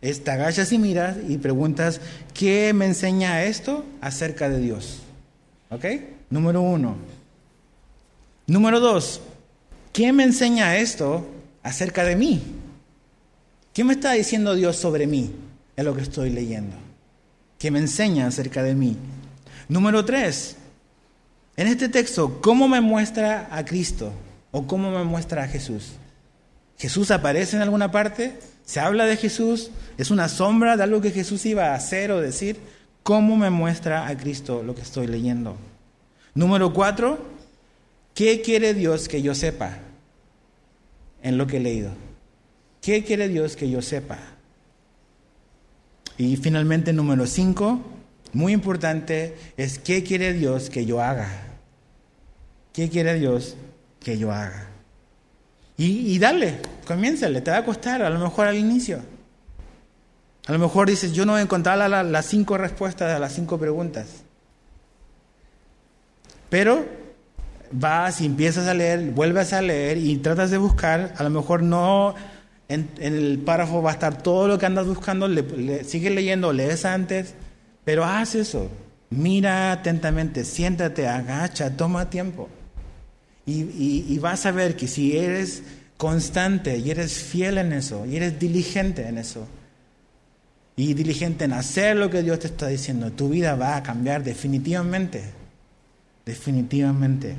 Te 0.00 0.30
agachas 0.30 0.72
y 0.72 0.78
miras 0.78 1.16
y 1.28 1.38
preguntas, 1.38 2.00
¿qué 2.34 2.72
me 2.74 2.86
enseña 2.86 3.44
esto 3.44 3.84
acerca 4.00 4.48
de 4.48 4.58
Dios? 4.58 4.98
¿Ok? 5.70 5.84
Número 6.28 6.60
uno. 6.60 6.96
Número 8.48 8.80
dos, 8.80 9.20
¿qué 9.92 10.12
me 10.12 10.24
enseña 10.24 10.76
esto 10.76 11.24
acerca 11.62 12.04
de 12.04 12.16
mí? 12.16 12.42
¿Qué 13.72 13.84
me 13.84 13.94
está 13.94 14.12
diciendo 14.12 14.54
Dios 14.54 14.76
sobre 14.76 15.06
mí? 15.06 15.32
Es 15.76 15.84
lo 15.84 15.94
que 15.94 16.02
estoy 16.02 16.30
leyendo. 16.30 16.76
¿Qué 17.58 17.70
me 17.70 17.78
enseña 17.78 18.26
acerca 18.26 18.62
de 18.62 18.74
mí? 18.74 18.96
Número 19.68 20.04
tres, 20.04 20.56
en 21.56 21.68
este 21.68 21.88
texto, 21.88 22.40
¿cómo 22.42 22.68
me 22.68 22.80
muestra 22.80 23.48
a 23.50 23.64
Cristo 23.64 24.12
o 24.50 24.66
cómo 24.66 24.90
me 24.90 25.04
muestra 25.04 25.44
a 25.44 25.48
Jesús? 25.48 25.92
¿Jesús 26.76 27.10
aparece 27.10 27.56
en 27.56 27.62
alguna 27.62 27.90
parte? 27.90 28.38
¿Se 28.64 28.80
habla 28.80 29.06
de 29.06 29.16
Jesús? 29.16 29.70
¿Es 29.96 30.10
una 30.10 30.28
sombra 30.28 30.76
de 30.76 30.82
algo 30.82 31.00
que 31.00 31.10
Jesús 31.10 31.46
iba 31.46 31.68
a 31.68 31.74
hacer 31.74 32.10
o 32.10 32.20
decir? 32.20 32.58
¿Cómo 33.02 33.36
me 33.36 33.50
muestra 33.50 34.08
a 34.08 34.16
Cristo 34.16 34.62
lo 34.62 34.74
que 34.74 34.82
estoy 34.82 35.06
leyendo? 35.06 35.56
Número 36.34 36.72
cuatro, 36.72 37.24
¿qué 38.14 38.42
quiere 38.42 38.74
Dios 38.74 39.08
que 39.08 39.22
yo 39.22 39.34
sepa 39.34 39.78
en 41.22 41.38
lo 41.38 41.46
que 41.46 41.58
he 41.58 41.60
leído? 41.60 41.90
¿Qué 42.80 43.04
quiere 43.04 43.28
Dios 43.28 43.56
que 43.56 43.70
yo 43.70 43.80
sepa? 43.80 44.18
Y 46.18 46.36
finalmente, 46.36 46.92
número 46.92 47.26
cinco, 47.26 47.80
muy 48.32 48.52
importante 48.52 49.36
es 49.56 49.78
qué 49.78 50.02
quiere 50.02 50.32
Dios 50.32 50.70
que 50.70 50.84
yo 50.84 51.00
haga. 51.00 51.28
¿Qué 52.72 52.88
quiere 52.88 53.14
Dios 53.18 53.56
que 54.00 54.18
yo 54.18 54.32
haga? 54.32 54.68
Y, 55.76 56.18
dale, 56.18 56.60
comiénzale, 56.86 57.40
te 57.40 57.50
va 57.50 57.58
a 57.58 57.64
costar 57.64 58.02
a 58.02 58.10
lo 58.10 58.20
mejor 58.20 58.46
al 58.46 58.56
inicio. 58.56 59.00
A 60.46 60.52
lo 60.52 60.58
mejor 60.58 60.88
dices, 60.88 61.12
yo 61.12 61.26
no 61.26 61.32
voy 61.32 61.40
a 61.40 61.44
encontrar 61.44 61.78
las 61.88 62.26
cinco 62.26 62.56
respuestas 62.56 63.14
a 63.14 63.18
las 63.18 63.32
cinco 63.34 63.58
preguntas. 63.58 64.22
Pero 66.50 66.86
vas 67.72 68.20
y 68.20 68.26
empiezas 68.26 68.68
a 68.68 68.74
leer, 68.74 69.10
vuelves 69.10 69.52
a 69.52 69.62
leer 69.62 69.98
y 69.98 70.16
tratas 70.18 70.50
de 70.50 70.58
buscar, 70.58 71.14
a 71.16 71.22
lo 71.22 71.30
mejor 71.30 71.62
no 71.62 72.14
en, 72.68 72.88
el 72.98 73.38
párrafo 73.38 73.82
va 73.82 73.90
a 73.90 73.94
estar 73.94 74.22
todo 74.22 74.48
lo 74.48 74.58
que 74.58 74.66
andas 74.66 74.86
buscando, 74.86 75.28
le, 75.28 75.84
sigues 75.84 76.12
leyendo, 76.12 76.52
lees 76.52 76.84
antes, 76.84 77.34
pero 77.84 78.04
haz 78.04 78.34
eso, 78.34 78.70
mira 79.10 79.72
atentamente, 79.72 80.44
siéntate, 80.44 81.06
agacha, 81.06 81.76
toma 81.76 82.10
tiempo. 82.10 82.48
Y, 83.44 84.16
vas 84.20 84.46
a 84.46 84.52
ver 84.52 84.76
que 84.76 84.86
si 84.86 85.16
eres 85.18 85.64
constante 85.96 86.78
y 86.78 86.90
eres 86.90 87.22
fiel 87.22 87.58
en 87.58 87.72
eso, 87.72 88.06
y 88.06 88.16
eres 88.16 88.38
diligente 88.38 89.06
en 89.08 89.18
eso, 89.18 89.46
y 90.76 90.94
diligente 90.94 91.44
en 91.44 91.52
hacer 91.52 91.96
lo 91.96 92.08
que 92.08 92.22
Dios 92.22 92.38
te 92.38 92.46
está 92.46 92.68
diciendo, 92.68 93.10
tu 93.12 93.28
vida 93.28 93.56
va 93.56 93.76
a 93.76 93.82
cambiar 93.82 94.22
definitivamente. 94.22 95.22
Definitivamente. 96.24 97.34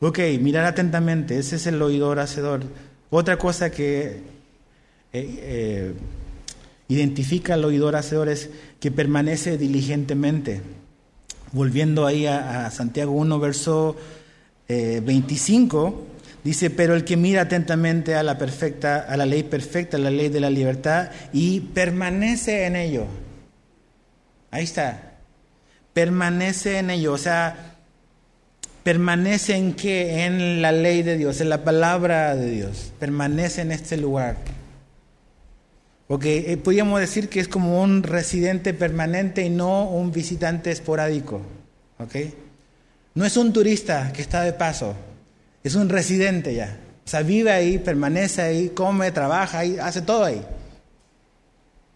Ok, 0.00 0.18
mirar 0.40 0.64
atentamente, 0.64 1.38
ese 1.38 1.56
es 1.56 1.66
el 1.66 1.80
oidor 1.80 2.18
hacedor. 2.18 2.62
Otra 3.10 3.38
cosa 3.38 3.70
que 3.70 4.06
eh, 4.06 4.22
eh, 5.12 5.94
identifica 6.88 7.54
al 7.54 7.64
oidor 7.64 7.94
hacedor 7.94 8.28
es 8.28 8.50
que 8.80 8.90
permanece 8.90 9.56
diligentemente. 9.56 10.60
Volviendo 11.52 12.06
ahí 12.06 12.26
a, 12.26 12.68
Santiago 12.72 13.12
1, 13.12 13.38
verso 13.38 13.96
25, 14.68 15.88
eh, 15.88 16.28
dice, 16.42 16.70
pero 16.70 16.96
el 16.96 17.04
que 17.04 17.16
mira 17.16 17.42
atentamente 17.42 18.16
a 18.16 18.24
la, 18.24 18.36
perfecta, 18.36 19.06
a 19.08 19.16
la 19.16 19.24
ley 19.24 19.44
perfecta, 19.44 19.96
a 19.96 20.00
la 20.00 20.10
ley 20.10 20.28
de 20.28 20.40
la 20.40 20.50
libertad, 20.50 21.12
y 21.32 21.60
permanece 21.60 22.66
en 22.66 22.74
ello. 22.74 23.06
Ahí 24.50 24.64
está. 24.64 25.12
Permanece 25.92 26.78
en 26.78 26.90
ello. 26.90 27.12
O 27.12 27.18
sea, 27.18 27.73
permanece 28.84 29.56
en 29.56 29.74
qué? 29.74 30.24
En 30.26 30.62
la 30.62 30.70
ley 30.70 31.02
de 31.02 31.16
Dios, 31.16 31.40
en 31.40 31.48
la 31.48 31.64
palabra 31.64 32.36
de 32.36 32.50
Dios. 32.50 32.92
Permanece 33.00 33.62
en 33.62 33.72
este 33.72 33.96
lugar. 33.96 34.36
Porque 36.06 36.52
eh, 36.52 36.56
podríamos 36.58 37.00
decir 37.00 37.28
que 37.28 37.40
es 37.40 37.48
como 37.48 37.82
un 37.82 38.02
residente 38.02 38.74
permanente 38.74 39.42
y 39.42 39.50
no 39.50 39.88
un 39.88 40.12
visitante 40.12 40.70
esporádico. 40.70 41.40
No 43.14 43.24
es 43.24 43.36
un 43.36 43.52
turista 43.52 44.12
que 44.12 44.20
está 44.20 44.42
de 44.42 44.52
paso, 44.52 44.94
es 45.62 45.74
un 45.74 45.88
residente 45.88 46.54
ya. 46.54 46.76
O 47.06 47.08
sea, 47.08 47.22
vive 47.22 47.50
ahí, 47.50 47.78
permanece 47.78 48.42
ahí, 48.42 48.68
come, 48.70 49.10
trabaja 49.12 49.60
ahí, 49.60 49.78
hace 49.80 50.02
todo 50.02 50.24
ahí. 50.24 50.44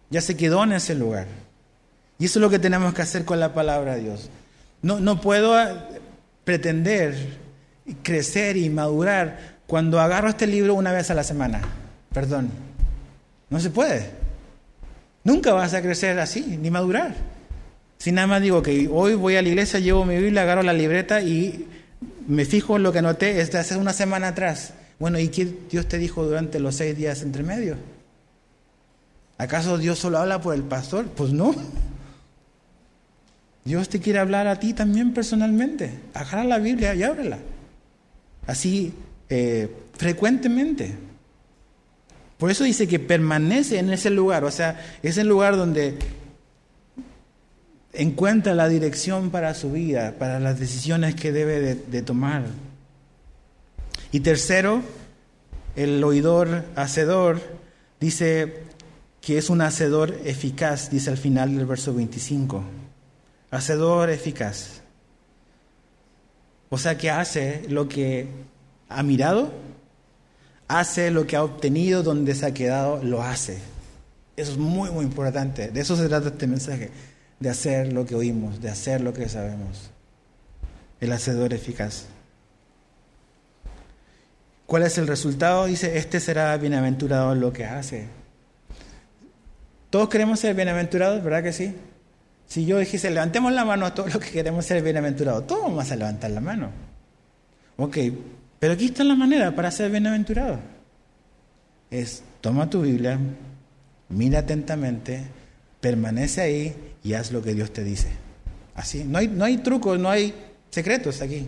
Ya 0.09 0.21
se 0.21 0.35
quedó 0.35 0.63
en 0.63 0.71
ese 0.71 0.95
lugar. 0.95 1.27
Y 2.17 2.25
eso 2.25 2.39
es 2.39 2.41
lo 2.41 2.49
que 2.49 2.59
tenemos 2.59 2.93
que 2.93 3.03
hacer 3.03 3.25
con 3.25 3.39
la 3.39 3.53
palabra 3.53 3.95
de 3.95 4.01
Dios. 4.01 4.29
No, 4.81 4.99
no 4.99 5.21
puedo 5.21 5.55
pretender 6.49 7.13
crecer 8.01 8.57
y 8.57 8.71
madurar 8.71 9.59
cuando 9.67 9.99
agarro 9.99 10.29
este 10.29 10.47
libro 10.47 10.73
una 10.73 10.91
vez 10.91 11.11
a 11.11 11.13
la 11.13 11.23
semana. 11.23 11.61
Perdón. 12.11 12.49
No 13.51 13.59
se 13.59 13.69
puede. 13.69 14.09
Nunca 15.23 15.53
vas 15.53 15.75
a 15.75 15.81
crecer 15.83 16.19
así, 16.19 16.57
ni 16.59 16.71
madurar. 16.71 17.13
Si 17.99 18.11
nada 18.11 18.25
más 18.25 18.41
digo 18.41 18.63
que 18.63 18.89
hoy 18.91 19.13
voy 19.13 19.35
a 19.35 19.43
la 19.43 19.49
iglesia, 19.49 19.79
llevo 19.79 20.05
mi 20.05 20.17
Biblia, 20.17 20.41
agarro 20.41 20.63
la 20.63 20.73
libreta 20.73 21.21
y 21.21 21.67
me 22.27 22.45
fijo 22.45 22.77
en 22.77 22.81
lo 22.81 22.91
que 22.91 22.97
anoté 22.97 23.35
desde 23.35 23.59
hace 23.59 23.77
una 23.77 23.93
semana 23.93 24.29
atrás. 24.29 24.73
Bueno, 24.97 25.19
¿y 25.19 25.27
qué 25.27 25.53
Dios 25.69 25.87
te 25.87 25.99
dijo 25.99 26.25
durante 26.25 26.59
los 26.59 26.73
seis 26.73 26.97
días 26.97 27.21
entre 27.21 27.43
medio? 27.43 27.75
¿Acaso 29.37 29.77
Dios 29.77 29.99
solo 29.99 30.17
habla 30.17 30.41
por 30.41 30.55
el 30.55 30.63
pastor? 30.63 31.05
Pues 31.09 31.31
no. 31.31 31.53
Dios 33.65 33.89
te 33.89 33.99
quiere 33.99 34.19
hablar 34.19 34.47
a 34.47 34.59
ti 34.59 34.73
también 34.73 35.13
personalmente. 35.13 35.91
Agarra 36.13 36.43
la 36.43 36.59
Biblia 36.59 36.95
y 36.95 37.03
ábrela. 37.03 37.39
Así 38.47 38.93
eh, 39.29 39.69
frecuentemente. 39.95 40.95
Por 42.37 42.49
eso 42.49 42.63
dice 42.63 42.87
que 42.87 42.99
permanece 42.99 43.79
en 43.79 43.91
ese 43.91 44.09
lugar, 44.09 44.45
o 44.45 44.51
sea, 44.51 44.79
es 45.03 45.17
el 45.17 45.27
lugar 45.27 45.57
donde 45.57 45.99
encuentra 47.91 48.55
la 48.55 48.69
dirección 48.69 49.29
para 49.29 49.53
su 49.53 49.73
vida, 49.73 50.15
para 50.17 50.39
las 50.39 50.57
decisiones 50.57 51.15
que 51.15 51.33
debe 51.33 51.75
de, 51.75 52.01
tomar. 52.01 52.45
Y 54.13 54.21
tercero, 54.21 54.81
el 55.75 56.01
oidor 56.03 56.63
hacedor 56.75 57.41
dice 57.99 58.63
que 59.21 59.37
es 59.37 59.49
un 59.49 59.61
hacedor 59.61 60.17
eficaz, 60.23 60.89
dice 60.89 61.09
al 61.09 61.17
final 61.17 61.55
del 61.55 61.65
verso 61.65 61.93
25. 61.93 62.63
Hacedor 63.51 64.09
eficaz. 64.09 64.81
O 66.69 66.77
sea, 66.77 66.97
que 66.97 67.09
hace 67.09 67.65
lo 67.67 67.87
que 67.87 68.27
ha 68.89 69.01
mirado, 69.03 69.51
hace 70.67 71.09
lo 71.09 71.25
que 71.25 71.35
ha 71.35 71.43
obtenido, 71.43 72.03
donde 72.03 72.35
se 72.35 72.45
ha 72.45 72.53
quedado, 72.53 73.03
lo 73.03 73.23
hace. 73.23 73.57
Eso 74.37 74.51
es 74.51 74.57
muy, 74.57 74.91
muy 74.91 75.03
importante. 75.03 75.69
De 75.69 75.81
eso 75.81 75.95
se 75.95 76.07
trata 76.07 76.29
este 76.29 76.47
mensaje, 76.47 76.91
de 77.39 77.49
hacer 77.49 77.91
lo 77.91 78.05
que 78.05 78.15
oímos, 78.15 78.61
de 78.61 78.69
hacer 78.69 79.01
lo 79.01 79.13
que 79.13 79.27
sabemos. 79.27 79.89
El 81.01 81.11
hacedor 81.11 81.53
eficaz. 81.53 82.05
¿Cuál 84.65 84.83
es 84.83 84.99
el 84.99 85.07
resultado? 85.07 85.65
Dice, 85.65 85.97
este 85.97 86.19
será 86.19 86.55
bienaventurado 86.57 87.33
en 87.33 87.39
lo 87.39 87.51
que 87.51 87.65
hace. 87.65 88.07
Todos 89.89 90.07
queremos 90.09 90.39
ser 90.39 90.53
bienaventurados, 90.53 91.23
¿verdad 91.23 91.41
que 91.41 91.51
sí? 91.51 91.75
Si 92.49 92.65
yo 92.65 92.79
dijese, 92.79 93.11
levantemos 93.11 93.53
la 93.53 93.63
mano 93.63 93.85
a 93.85 93.93
todos 93.93 94.11
los 94.11 94.23
que 94.23 94.31
queremos 94.31 94.65
ser 94.65 94.81
bienaventurados, 94.81 95.45
todos 95.45 95.63
vamos 95.65 95.91
a 95.91 95.95
levantar 95.95 96.31
la 96.31 96.41
mano. 96.41 96.71
Ok, 97.77 97.97
pero 98.57 98.73
aquí 98.73 98.85
está 98.85 99.03
la 99.03 99.15
manera 99.15 99.55
para 99.55 99.69
ser 99.69 99.91
bienaventurado. 99.91 100.59
Es, 101.91 102.23
toma 102.41 102.67
tu 102.67 102.81
Biblia, 102.81 103.19
mira 104.09 104.39
atentamente, 104.39 105.21
permanece 105.79 106.41
ahí 106.41 106.75
y 107.03 107.13
haz 107.13 107.31
lo 107.31 107.43
que 107.43 107.53
Dios 107.53 107.71
te 107.71 107.83
dice. 107.83 108.09
Así, 108.73 109.03
no 109.03 109.19
hay, 109.19 109.27
no 109.27 109.45
hay 109.45 109.57
trucos, 109.57 109.99
no 109.99 110.09
hay 110.09 110.33
secretos 110.71 111.21
aquí. 111.21 111.47